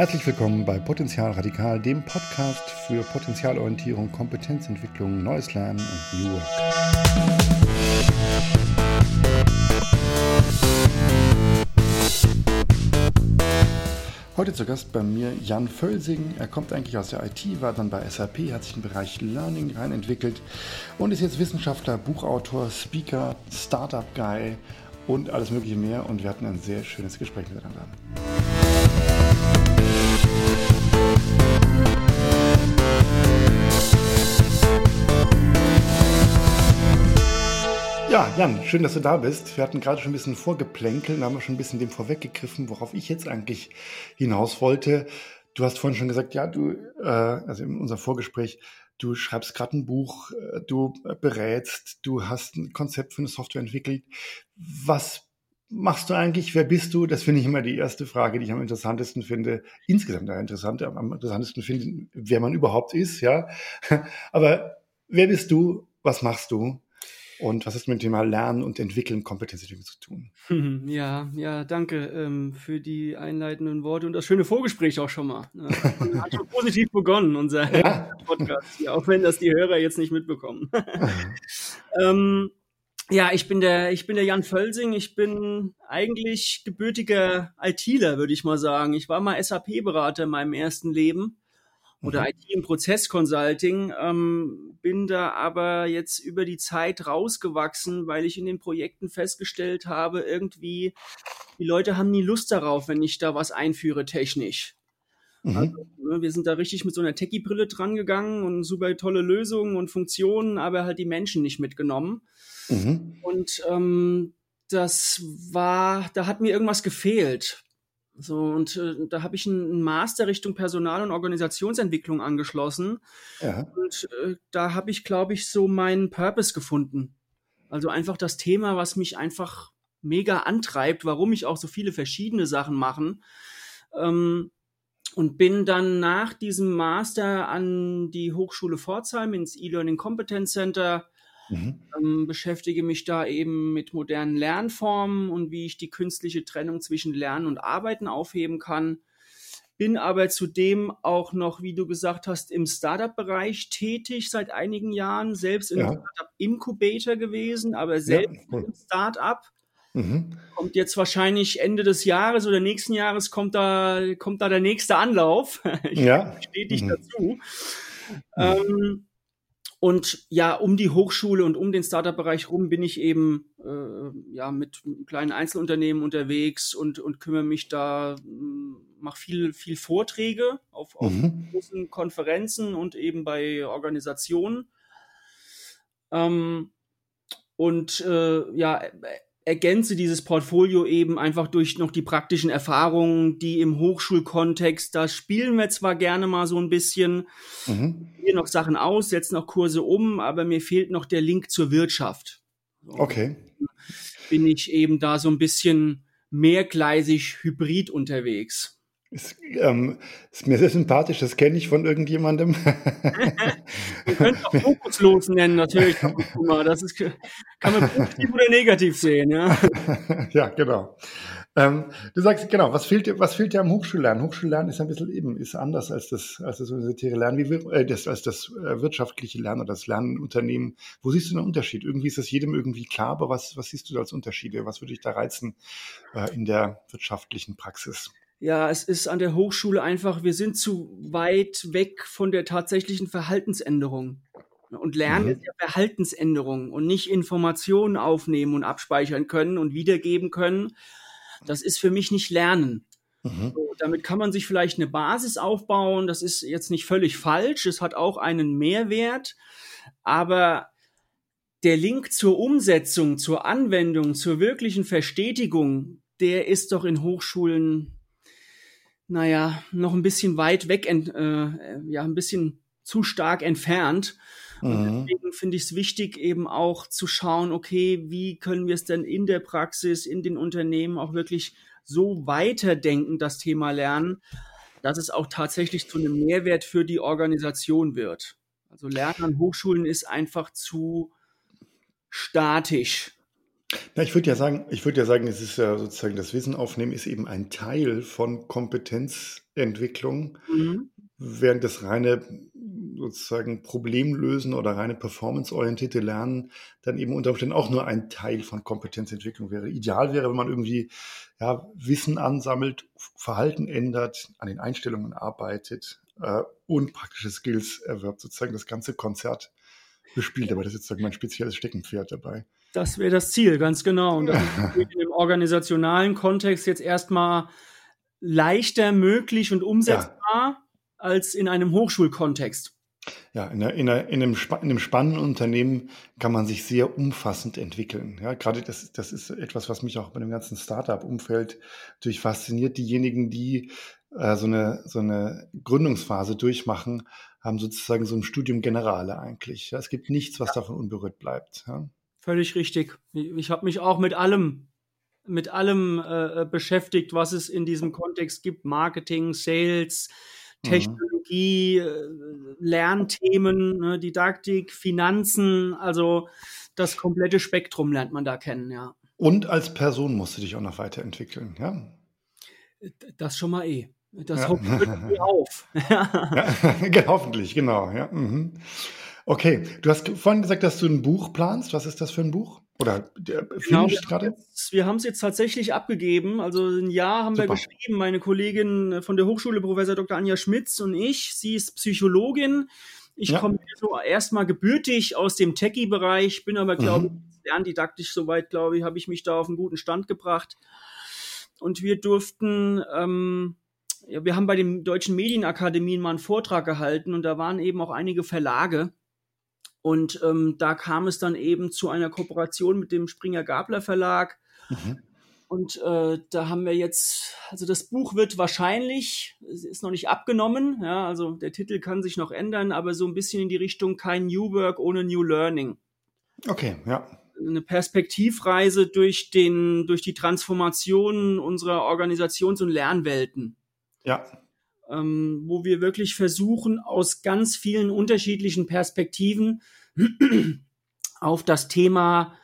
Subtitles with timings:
[0.00, 6.46] Herzlich willkommen bei Potenzial Radikal, dem Podcast für Potenzialorientierung, Kompetenzentwicklung, neues Lernen und New Work.
[14.38, 16.34] Heute zu Gast bei mir Jan Völsing.
[16.38, 19.76] Er kommt eigentlich aus der IT, war dann bei SAP, hat sich im Bereich Learning
[19.76, 20.40] rein entwickelt
[20.96, 24.56] und ist jetzt Wissenschaftler, Buchautor, Speaker, Startup-Guy
[25.06, 26.08] und alles Mögliche mehr.
[26.08, 27.84] Und wir hatten ein sehr schönes Gespräch miteinander.
[38.10, 39.56] Ja, Jan, schön, dass du da bist.
[39.56, 42.92] Wir hatten gerade schon ein bisschen vorgeplänkelt, haben wir schon ein bisschen dem vorweggegriffen, worauf
[42.92, 43.70] ich jetzt eigentlich
[44.16, 45.06] hinaus wollte.
[45.54, 48.58] Du hast vorhin schon gesagt, ja, du, äh, also in unserem Vorgespräch,
[48.98, 53.62] du schreibst gerade ein Buch, äh, du berätst, du hast ein Konzept für eine Software
[53.62, 54.02] entwickelt.
[54.56, 55.28] Was
[55.68, 56.52] machst du eigentlich?
[56.56, 57.06] Wer bist du?
[57.06, 59.62] Das finde ich immer die erste Frage, die ich am interessantesten finde.
[59.86, 63.46] Insgesamt der interessante, am interessantesten finde, wer man überhaupt ist, ja.
[64.32, 65.86] Aber wer bist du?
[66.02, 66.80] Was machst du?
[67.40, 70.30] Und was ist mit dem Thema Lernen und Entwickeln, Kompetenzentwicklung zu tun?
[70.86, 75.50] Ja, ja, danke ähm, für die einleitenden Worte und das schöne Vorgespräch auch schon mal.
[75.54, 75.68] Ja,
[76.22, 78.10] hat schon positiv begonnen, unser ja.
[78.24, 80.70] Podcast hier, auch wenn das die Hörer jetzt nicht mitbekommen.
[82.00, 82.50] ähm,
[83.10, 84.92] ja, ich bin der, ich bin der Jan Völsing.
[84.92, 88.94] Ich bin eigentlich gebürtiger ITler, würde ich mal sagen.
[88.94, 91.39] Ich war mal SAP-Berater in meinem ersten Leben
[92.02, 92.26] oder mhm.
[92.28, 98.46] IT im Prozessconsulting, ähm, bin da aber jetzt über die Zeit rausgewachsen, weil ich in
[98.46, 100.94] den Projekten festgestellt habe, irgendwie,
[101.58, 104.76] die Leute haben nie Lust darauf, wenn ich da was einführe technisch.
[105.42, 105.56] Mhm.
[105.56, 109.22] Also, ne, wir sind da richtig mit so einer Techie-Brille dran gegangen und super tolle
[109.22, 112.22] Lösungen und Funktionen, aber halt die Menschen nicht mitgenommen.
[112.68, 113.18] Mhm.
[113.22, 114.34] Und ähm,
[114.70, 117.62] das war, da hat mir irgendwas gefehlt.
[118.20, 122.98] So, und äh, da habe ich einen Master Richtung Personal- und Organisationsentwicklung angeschlossen.
[123.40, 123.66] Ja.
[123.74, 127.14] Und äh, da habe ich, glaube ich, so meinen Purpose gefunden.
[127.70, 129.72] Also einfach das Thema, was mich einfach
[130.02, 133.24] mega antreibt, warum ich auch so viele verschiedene Sachen machen.
[133.94, 134.50] Ähm,
[135.16, 141.09] und bin dann nach diesem Master an die Hochschule Pforzheim ins E-Learning Competence Center
[141.50, 141.80] Mhm.
[141.98, 147.12] Ähm, beschäftige mich da eben mit modernen Lernformen und wie ich die künstliche Trennung zwischen
[147.12, 148.98] Lernen und Arbeiten aufheben kann.
[149.76, 155.34] Bin aber zudem auch noch, wie du gesagt hast, im Startup-Bereich tätig seit einigen Jahren,
[155.34, 155.86] selbst im ja.
[155.86, 158.64] Startup-Incubator gewesen, aber selbst ja, cool.
[158.64, 159.40] im Startup.
[159.92, 160.38] Mhm.
[160.54, 164.96] Kommt jetzt wahrscheinlich Ende des Jahres oder nächsten Jahres kommt da, kommt da der nächste
[164.96, 165.62] Anlauf.
[165.90, 166.36] ich ja.
[166.36, 166.88] bestätige mhm.
[166.88, 167.22] dazu.
[167.22, 167.40] Mhm.
[168.36, 169.06] Ähm,
[169.80, 174.50] und ja, um die Hochschule und um den Startup-Bereich rum bin ich eben äh, ja
[174.50, 180.94] mit kleinen Einzelunternehmen unterwegs und, und kümmere mich da, hm, mache viel, viel Vorträge auf,
[180.96, 181.48] auf mhm.
[181.50, 184.68] großen Konferenzen und eben bei Organisationen.
[186.12, 186.72] Ähm,
[187.56, 188.82] und äh, ja,
[189.44, 195.56] ergänze dieses Portfolio eben einfach durch noch die praktischen Erfahrungen, die im Hochschulkontext, da spielen
[195.56, 197.26] wir zwar gerne mal so ein bisschen,
[197.66, 198.08] mhm.
[198.22, 201.70] hier noch Sachen aus, setzen noch Kurse um, aber mir fehlt noch der Link zur
[201.70, 202.42] Wirtschaft.
[202.86, 203.36] Okay.
[204.28, 208.79] Bin ich eben da so ein bisschen mehrgleisig hybrid unterwegs.
[209.12, 209.98] Ist, ähm,
[210.30, 212.54] ist, mir sehr sympathisch, das kenne ich von irgendjemandem.
[214.04, 215.96] Wir können auch fokuslos nennen, natürlich.
[216.64, 216.96] Das ist,
[217.58, 219.58] kann man positiv oder negativ sehen, ja.
[220.30, 220.96] ja, genau.
[221.56, 224.22] Ähm, du sagst, genau, was fehlt dir, was fehlt dir am Hochschullernen?
[224.22, 227.84] Hochschullernen ist ein bisschen eben, ist anders als das, als das universitäre Lernen, wie, äh,
[227.84, 230.76] das, als das äh, wirtschaftliche Lernen oder das Lernen in Unternehmen.
[231.02, 231.82] Wo siehst du einen Unterschied?
[231.82, 234.64] Irgendwie ist das jedem irgendwie klar, aber was, was siehst du da als Unterschiede?
[234.64, 235.56] Was würde dich da reizen
[236.14, 238.12] äh, in der wirtschaftlichen Praxis?
[238.40, 243.06] Ja, es ist an der Hochschule einfach, wir sind zu weit weg von der tatsächlichen
[243.06, 244.22] Verhaltensänderung.
[244.70, 245.32] Und Lernen mhm.
[245.32, 250.76] ist ja Verhaltensänderung und nicht Informationen aufnehmen und abspeichern können und wiedergeben können.
[251.44, 252.86] Das ist für mich nicht Lernen.
[253.22, 253.52] Mhm.
[253.54, 256.06] So, damit kann man sich vielleicht eine Basis aufbauen.
[256.06, 257.66] Das ist jetzt nicht völlig falsch.
[257.66, 259.36] Es hat auch einen Mehrwert.
[260.02, 260.68] Aber
[261.62, 267.99] der Link zur Umsetzung, zur Anwendung, zur wirklichen Verstetigung, der ist doch in Hochschulen
[269.10, 274.16] naja, noch ein bisschen weit weg, äh, ja, ein bisschen zu stark entfernt.
[274.62, 275.06] Und mhm.
[275.06, 279.04] deswegen finde ich es wichtig, eben auch zu schauen, okay, wie können wir es denn
[279.04, 281.54] in der Praxis, in den Unternehmen auch wirklich
[281.84, 284.22] so weiterdenken, das Thema Lernen,
[284.82, 288.36] dass es auch tatsächlich zu einem Mehrwert für die Organisation wird.
[288.68, 291.12] Also Lernen an Hochschulen ist einfach zu
[292.10, 293.12] statisch.
[293.94, 296.54] Na, ich würde ja sagen ich würde ja sagen, es ist ja sozusagen das Wissen
[296.54, 300.90] aufnehmen ist eben ein Teil von Kompetenzentwicklung, Mhm.
[301.18, 302.26] während das reine
[302.96, 306.50] sozusagen Problemlösen oder reine performanceorientierte Lernen
[306.82, 309.68] dann eben unter Umständen auch nur ein Teil von Kompetenzentwicklung wäre.
[309.68, 310.90] Ideal wäre, wenn man irgendwie,
[311.40, 312.84] ja, Wissen ansammelt,
[313.16, 319.52] Verhalten ändert, an den Einstellungen arbeitet, äh, und praktische Skills erwirbt, sozusagen das ganze Konzert
[320.14, 320.52] bespielt.
[320.52, 322.44] Aber das ist sozusagen mein spezielles Steckenpferd dabei.
[322.72, 324.18] Das wäre das Ziel, ganz genau.
[324.18, 324.42] Und das
[324.76, 327.48] ist im organisationalen Kontext jetzt erstmal
[328.20, 330.62] leichter möglich und umsetzbar ja.
[330.98, 332.76] als in einem Hochschulkontext.
[333.32, 336.98] Ja, in, einer, in, einer, in, einem, in, einem, spannenden Unternehmen kann man sich sehr
[336.98, 338.20] umfassend entwickeln.
[338.22, 341.58] Ja, gerade das, das ist etwas, was mich auch bei dem ganzen Startup-Umfeld
[341.94, 342.76] natürlich fasziniert.
[342.76, 343.72] Diejenigen, die
[344.14, 347.08] äh, so, eine, so eine Gründungsphase durchmachen,
[347.40, 349.70] haben sozusagen so ein Studium Generale eigentlich.
[349.70, 351.64] Ja, es gibt nichts, was davon unberührt bleibt.
[351.66, 351.88] Ja.
[352.20, 352.98] Völlig richtig.
[353.12, 354.66] Ich habe mich auch mit allem
[355.26, 358.64] mit allem äh, beschäftigt, was es in diesem Kontext gibt.
[358.64, 360.08] Marketing, Sales,
[360.64, 360.68] mhm.
[360.68, 362.56] Technologie, mhm.
[362.58, 366.28] Lernthemen, ne, Didaktik, Finanzen, also
[366.74, 368.94] das komplette Spektrum lernt man da kennen, ja.
[369.16, 371.92] Und als Person musst du dich auch noch weiterentwickeln, ja?
[373.18, 373.90] Das schon mal eh.
[374.12, 374.48] Das ja.
[374.48, 375.68] hoffe ich auf.
[375.90, 377.90] ja, hoffentlich, genau.
[377.90, 378.08] Ja.
[378.10, 378.54] Mhm.
[379.30, 381.72] Okay, du hast vorhin gesagt, dass du ein Buch planst.
[381.72, 382.62] Was ist das für ein Buch?
[382.80, 384.34] Oder der genau, gerade?
[384.72, 386.40] Wir haben es jetzt tatsächlich abgegeben.
[386.40, 387.50] Also ein Jahr haben Super.
[387.50, 387.96] wir geschrieben.
[387.96, 390.16] Meine Kollegin von der Hochschule, Professor Dr.
[390.16, 391.36] Anja Schmitz und ich.
[391.36, 392.70] Sie ist Psychologin.
[393.14, 393.38] Ich ja.
[393.38, 397.22] komme so erstmal gebürtig aus dem Techie-Bereich, bin aber, glaube ich, mhm.
[397.44, 400.56] lerndidaktisch soweit, glaube ich, habe ich mich da auf einen guten Stand gebracht.
[401.60, 403.54] Und wir durften ähm,
[404.08, 407.80] ja, wir haben bei den deutschen Medienakademien mal einen Vortrag gehalten und da waren eben
[407.80, 408.92] auch einige Verlage.
[409.82, 414.38] Und ähm, da kam es dann eben zu einer Kooperation mit dem Springer Gabler Verlag.
[414.68, 415.02] Mhm.
[415.50, 420.08] Und äh, da haben wir jetzt, also das Buch wird wahrscheinlich, es ist noch nicht
[420.08, 423.56] abgenommen, ja, also der Titel kann sich noch ändern, aber so ein bisschen in die
[423.56, 425.76] Richtung kein New Work ohne New Learning.
[426.46, 427.04] Okay, ja.
[427.36, 433.56] Eine Perspektivreise durch den, durch die Transformation unserer Organisations- und Lernwelten.
[434.04, 434.24] Ja.
[434.90, 439.62] Ähm, wo wir wirklich versuchen, aus ganz vielen unterschiedlichen Perspektiven
[441.20, 442.36] auf das Thema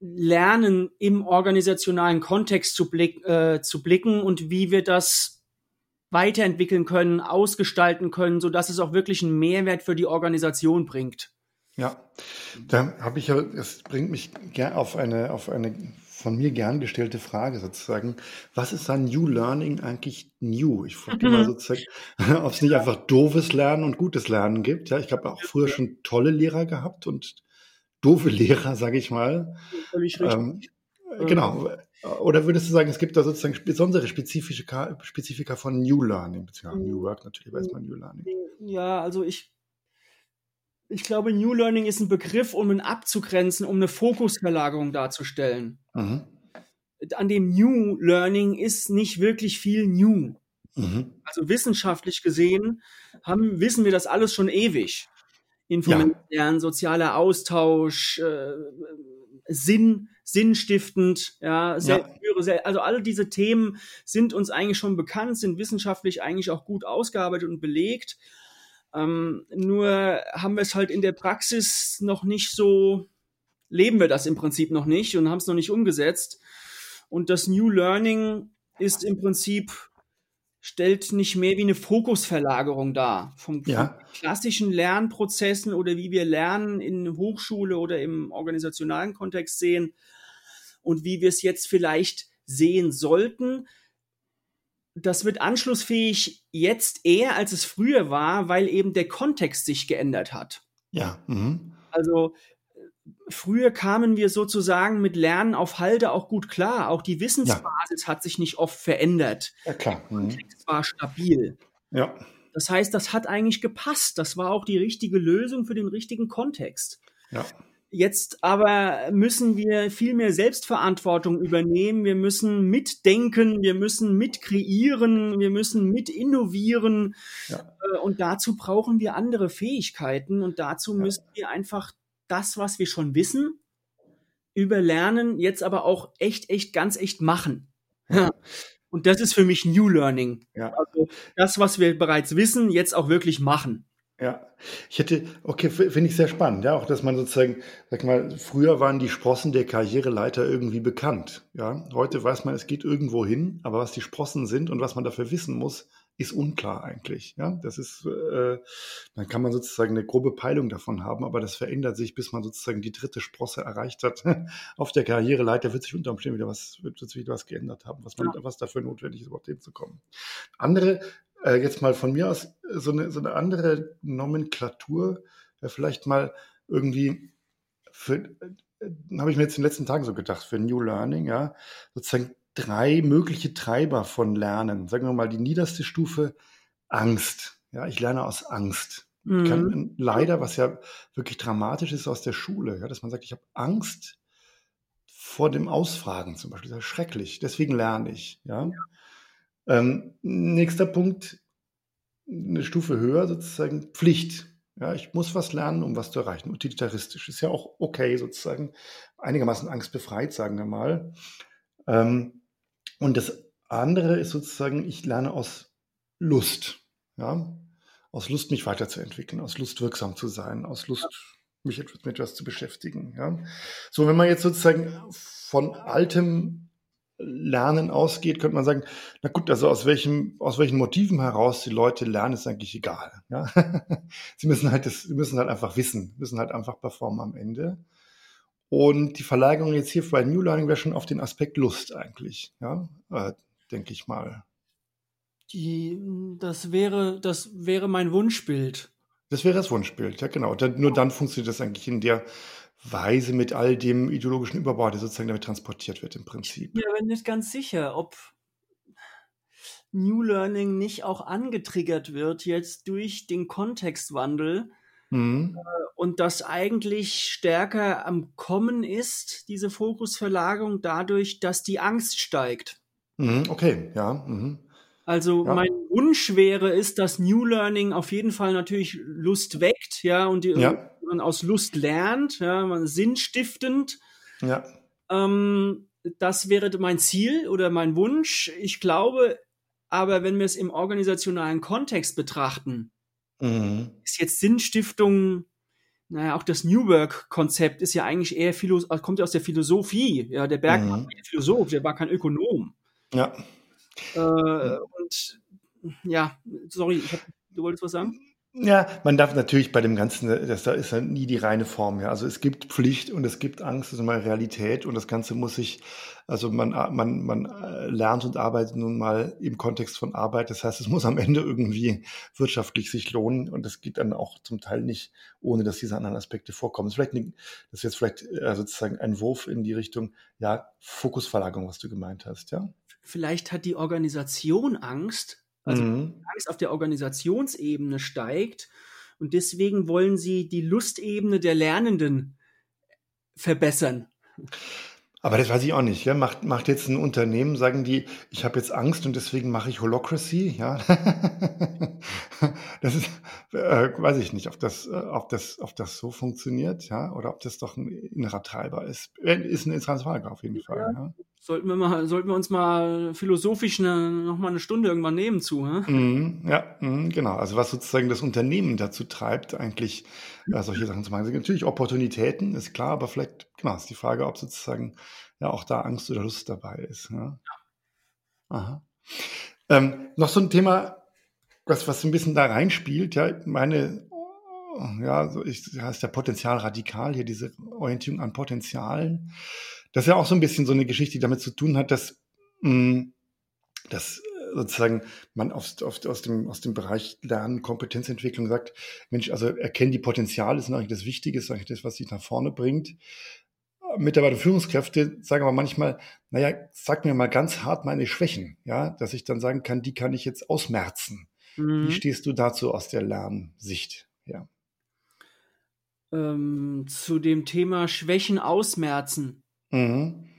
[0.00, 5.42] Lernen im organisationalen Kontext zu, blick, äh, zu blicken und wie wir das
[6.10, 11.32] weiterentwickeln können, ausgestalten können, so dass es auch wirklich einen Mehrwert für die Organisation bringt.
[11.76, 11.96] Ja,
[12.68, 15.74] da habe ich ja, es bringt mich gerne auf eine, auf eine
[16.24, 18.16] von mir gern gestellte Frage sozusagen.
[18.54, 20.86] Was ist an New Learning eigentlich new?
[20.86, 21.32] Ich frage mhm.
[21.32, 21.82] mal sozusagen,
[22.42, 24.88] ob es nicht einfach doofes Lernen und gutes Lernen gibt.
[24.88, 27.36] Ja, ich habe auch früher schon tolle Lehrer gehabt und
[28.00, 29.54] doofe Lehrer, sage ich mal.
[29.90, 30.34] Völlig richtig.
[30.34, 30.60] Ähm,
[31.26, 31.68] genau.
[32.20, 36.86] Oder würdest du sagen, es gibt da sozusagen besondere Spezifika, Spezifika von New Learning, beziehungsweise
[36.86, 38.24] New Work natürlich, weiß man New Learning.
[38.60, 39.53] Ja, also ich
[40.88, 45.78] ich glaube, New Learning ist ein Begriff, um ihn abzugrenzen, um eine Fokusverlagerung darzustellen.
[45.94, 46.24] Mhm.
[47.14, 50.34] An dem New Learning ist nicht wirklich viel New.
[50.76, 51.14] Mhm.
[51.24, 52.82] Also wissenschaftlich gesehen
[53.22, 55.08] haben, wissen wir das alles schon ewig.
[55.68, 56.60] Informieren, ja.
[56.60, 58.52] sozialer Austausch, äh,
[59.48, 62.04] Sinn, sinnstiftend, ja, ja.
[62.64, 67.48] also alle diese Themen sind uns eigentlich schon bekannt, sind wissenschaftlich eigentlich auch gut ausgearbeitet
[67.48, 68.18] und belegt.
[68.94, 73.08] Ähm, nur haben wir es halt in der Praxis noch nicht so,
[73.68, 76.40] leben wir das im Prinzip noch nicht und haben es noch nicht umgesetzt.
[77.08, 79.72] Und das New Learning ist im Prinzip,
[80.60, 83.34] stellt nicht mehr wie eine Fokusverlagerung dar.
[83.36, 83.98] Vom, ja.
[84.14, 89.92] klassischen Lernprozessen oder wie wir Lernen in Hochschule oder im organisationalen Kontext sehen
[90.82, 93.66] und wie wir es jetzt vielleicht sehen sollten
[94.94, 100.32] das wird anschlussfähig jetzt eher, als es früher war, weil eben der Kontext sich geändert
[100.32, 100.62] hat.
[100.92, 101.18] Ja.
[101.26, 101.74] Mhm.
[101.90, 102.34] Also
[103.28, 106.90] früher kamen wir sozusagen mit Lernen auf Halde auch gut klar.
[106.90, 108.06] Auch die Wissensbasis ja.
[108.06, 109.52] hat sich nicht oft verändert.
[109.64, 110.02] Ja, klar.
[110.10, 110.28] Mhm.
[110.28, 111.58] Der Kontext war stabil.
[111.90, 112.14] Ja.
[112.52, 114.18] Das heißt, das hat eigentlich gepasst.
[114.18, 117.00] Das war auch die richtige Lösung für den richtigen Kontext.
[117.32, 117.44] Ja.
[117.96, 122.04] Jetzt aber müssen wir viel mehr Selbstverantwortung übernehmen.
[122.04, 127.14] Wir müssen mitdenken, wir müssen mitkreieren, wir müssen mit innovieren.
[127.46, 127.58] Ja.
[127.58, 131.92] Äh, und dazu brauchen wir andere Fähigkeiten und dazu müssen wir einfach
[132.26, 133.60] das, was wir schon wissen,
[134.54, 137.72] überlernen, jetzt aber auch echt, echt, ganz echt machen.
[138.08, 138.30] Ja.
[138.90, 140.46] Und das ist für mich New Learning.
[140.52, 140.72] Ja.
[140.72, 143.86] Also das, was wir bereits wissen, jetzt auch wirklich machen.
[144.20, 144.46] Ja,
[144.90, 148.78] ich hätte, okay, finde ich sehr spannend, ja, auch dass man sozusagen, sag mal, früher
[148.78, 151.84] waren die Sprossen der Karriereleiter irgendwie bekannt, ja.
[151.92, 155.02] Heute weiß man, es geht irgendwo hin, aber was die Sprossen sind und was man
[155.02, 157.58] dafür wissen muss, ist unklar eigentlich, ja.
[157.64, 158.58] Das ist, äh,
[159.16, 162.44] dann kann man sozusagen eine grobe Peilung davon haben, aber das verändert sich, bis man
[162.44, 164.22] sozusagen die dritte Sprosse erreicht hat.
[164.76, 168.04] Auf der Karriereleiter wird sich unter Umständen wieder was, wird sich wieder was geändert haben,
[168.04, 168.44] was man, ja.
[168.44, 170.00] was dafür notwendig ist, überhaupt hinzukommen.
[170.56, 171.00] Andere
[171.44, 175.22] äh, jetzt mal von mir aus so eine, so eine andere Nomenklatur,
[175.60, 176.32] äh, vielleicht mal
[176.66, 177.32] irgendwie
[177.92, 181.26] für, äh, habe ich mir jetzt in den letzten Tagen so gedacht, für New Learning,
[181.26, 181.54] ja,
[181.94, 184.88] sozusagen drei mögliche Treiber von Lernen.
[184.88, 186.34] Sagen wir mal, die niederste Stufe
[186.88, 187.60] Angst.
[187.72, 189.08] Ja, ich lerne aus Angst.
[189.24, 189.44] Mhm.
[189.44, 190.78] Kann, leider, was ja
[191.14, 194.18] wirklich dramatisch ist aus der Schule, ja, dass man sagt, ich habe Angst
[195.06, 196.70] vor dem Ausfragen zum Beispiel.
[196.70, 197.40] Das ist schrecklich.
[197.40, 198.40] Deswegen lerne ich.
[198.44, 198.70] Ja.
[199.66, 201.38] Ähm, nächster Punkt,
[202.28, 204.46] eine Stufe höher sozusagen Pflicht.
[204.76, 206.50] Ja, ich muss was lernen, um was zu erreichen.
[206.50, 208.72] Utilitaristisch ist ja auch okay sozusagen,
[209.18, 211.12] einigermaßen angstbefreit, sagen wir mal.
[211.86, 212.42] Ähm,
[212.98, 215.74] und das andere ist sozusagen, ich lerne aus
[216.18, 216.80] Lust.
[217.16, 217.56] Ja,
[218.10, 221.08] aus Lust, mich weiterzuentwickeln, aus Lust, wirksam zu sein, aus Lust,
[221.62, 223.14] mich mit etwas zu beschäftigen.
[223.16, 223.38] Ja.
[223.90, 226.68] So, wenn man jetzt sozusagen von altem
[227.18, 228.82] Lernen ausgeht, könnte man sagen,
[229.22, 233.12] na gut, also aus welchem, aus welchen Motiven heraus die Leute lernen, ist eigentlich egal.
[233.28, 233.46] Ja?
[234.36, 237.78] sie müssen halt das, sie müssen halt einfach wissen, müssen halt einfach performen am Ende.
[238.68, 242.52] Und die Verlagerung jetzt hier bei New Learning wäre schon auf den Aspekt Lust eigentlich,
[242.60, 243.32] ja, äh,
[243.70, 244.44] denke ich mal.
[245.52, 246.00] Die,
[246.40, 248.90] das wäre, das wäre mein Wunschbild.
[249.28, 250.54] Das wäre das Wunschbild, ja genau.
[250.54, 252.24] Dann, nur dann funktioniert das eigentlich in der
[252.84, 256.74] Weise mit all dem ideologischen Überbau, der sozusagen damit transportiert wird im Prinzip.
[256.74, 258.16] Ja, ich bin nicht ganz sicher, ob
[259.92, 264.70] New Learning nicht auch angetriggert wird jetzt durch den Kontextwandel
[265.10, 265.56] mhm.
[265.56, 272.80] Äh, und das eigentlich stärker am Kommen ist, diese Fokusverlagerung, dadurch, dass die Angst steigt.
[273.16, 274.24] Mhm, okay, ja.
[274.26, 274.58] Mhm.
[275.04, 275.54] Also ja.
[275.54, 280.44] mein Wunsch wäre es, dass New Learning auf jeden Fall natürlich Lust weckt, ja, und
[280.44, 283.98] die, ja man aus Lust lernt, ja, man sinnstiftend.
[284.40, 284.64] Ja.
[285.10, 288.52] Ähm, das wäre mein Ziel oder mein Wunsch.
[288.60, 289.38] Ich glaube,
[289.88, 292.90] aber wenn wir es im organisationalen Kontext betrachten,
[293.40, 293.90] mhm.
[294.04, 295.44] ist jetzt Sinnstiftung,
[296.08, 298.52] naja, auch das New Work-Konzept ist ja eigentlich eher
[299.02, 300.28] kommt ja aus der Philosophie.
[300.30, 301.06] Ja, der Bergmann mhm.
[301.06, 302.74] war Philosoph, der war kein Ökonom.
[303.12, 303.34] Ja.
[304.14, 305.40] Äh, und
[306.04, 307.20] ja, sorry, hab,
[307.50, 308.18] du wolltest was sagen?
[308.56, 312.00] Ja, man darf natürlich bei dem Ganzen, das da ist ja nie die reine Form.
[312.00, 312.10] Ja.
[312.10, 315.34] Also es gibt Pflicht und es gibt Angst, das ist mal Realität und das Ganze
[315.34, 315.82] muss sich,
[316.28, 320.50] also man, man, man äh, lernt und arbeitet nun mal im Kontext von Arbeit.
[320.50, 322.04] Das heißt, es muss am Ende irgendwie
[322.36, 326.16] wirtschaftlich sich lohnen und das geht dann auch zum Teil nicht, ohne dass diese anderen
[326.16, 326.86] Aspekte vorkommen.
[326.86, 327.32] Das ist, vielleicht, eine,
[327.72, 331.88] das ist jetzt vielleicht äh, sozusagen ein Wurf in die Richtung, ja, Fokusverlagerung, was du
[331.88, 332.68] gemeint hast, ja.
[333.04, 336.24] Vielleicht hat die Organisation Angst, also mhm.
[336.32, 338.68] Angst auf der Organisationsebene steigt
[339.18, 342.38] und deswegen wollen sie die Lustebene der Lernenden
[343.36, 344.08] verbessern.
[345.24, 346.04] Aber das weiß ich auch nicht.
[346.04, 346.12] Ja?
[346.12, 349.80] Macht, macht jetzt ein Unternehmen, sagen die, ich habe jetzt Angst und deswegen mache ich
[349.80, 350.54] Holocracy.
[350.58, 350.78] Ja?
[352.82, 353.10] das ist,
[353.52, 357.10] äh, weiß ich nicht, ob das, äh, ob, das, ob das so funktioniert ja?
[357.10, 359.12] oder ob das doch ein innerer Treiber ist.
[359.22, 360.76] Äh, ist eine interessante Frage auf jeden Fall.
[360.76, 360.92] Ja.
[360.92, 361.14] Ja?
[361.40, 365.40] Sollten, wir mal, sollten wir uns mal philosophisch eine, noch mal eine Stunde irgendwann nehmen
[365.40, 365.66] zu.
[365.66, 365.90] Hä?
[365.90, 367.36] Mm, ja, mm, genau.
[367.36, 370.04] Also was sozusagen das Unternehmen dazu treibt, eigentlich
[370.52, 371.30] äh, solche Sachen zu machen.
[371.32, 374.94] Natürlich Opportunitäten, ist klar, aber vielleicht, genau, ist die Frage, ob sozusagen
[375.40, 377.10] ja auch da Angst oder Lust dabei ist.
[377.10, 377.38] Ja?
[378.50, 378.84] Aha.
[379.70, 381.02] Ähm, noch so ein Thema,
[381.64, 384.06] was, was ein bisschen da reinspielt, ja, meine,
[385.00, 389.32] ja, so ich, heißt der Potenzial radikal, hier diese Orientierung an Potenzialen.
[389.92, 391.90] Das ist ja auch so ein bisschen so eine Geschichte, die damit zu tun hat,
[391.90, 392.20] dass,
[392.60, 393.12] mh, mm,
[393.88, 394.20] dass
[394.54, 395.02] sozusagen
[395.34, 398.72] man aus, aus, aus, dem, aus dem Bereich Lernen, Kompetenzentwicklung sagt,
[399.10, 402.22] Mensch, also erkennen die Potenziale, ist eigentlich das Wichtige, ist eigentlich das, was sich nach
[402.22, 402.90] vorne bringt.
[403.98, 405.98] Mitarbeiter Führungskräfte sagen aber manchmal,
[406.30, 409.94] naja, sag mir mal ganz hart meine Schwächen, ja, dass ich dann sagen kann, die
[409.94, 411.28] kann ich jetzt ausmerzen.
[411.56, 411.88] Mhm.
[411.88, 414.08] Wie stehst du dazu aus der Lernsicht?
[414.26, 414.48] Ja.
[416.12, 419.42] Ähm, zu dem Thema Schwächen ausmerzen.
[419.70, 420.30] Mhm.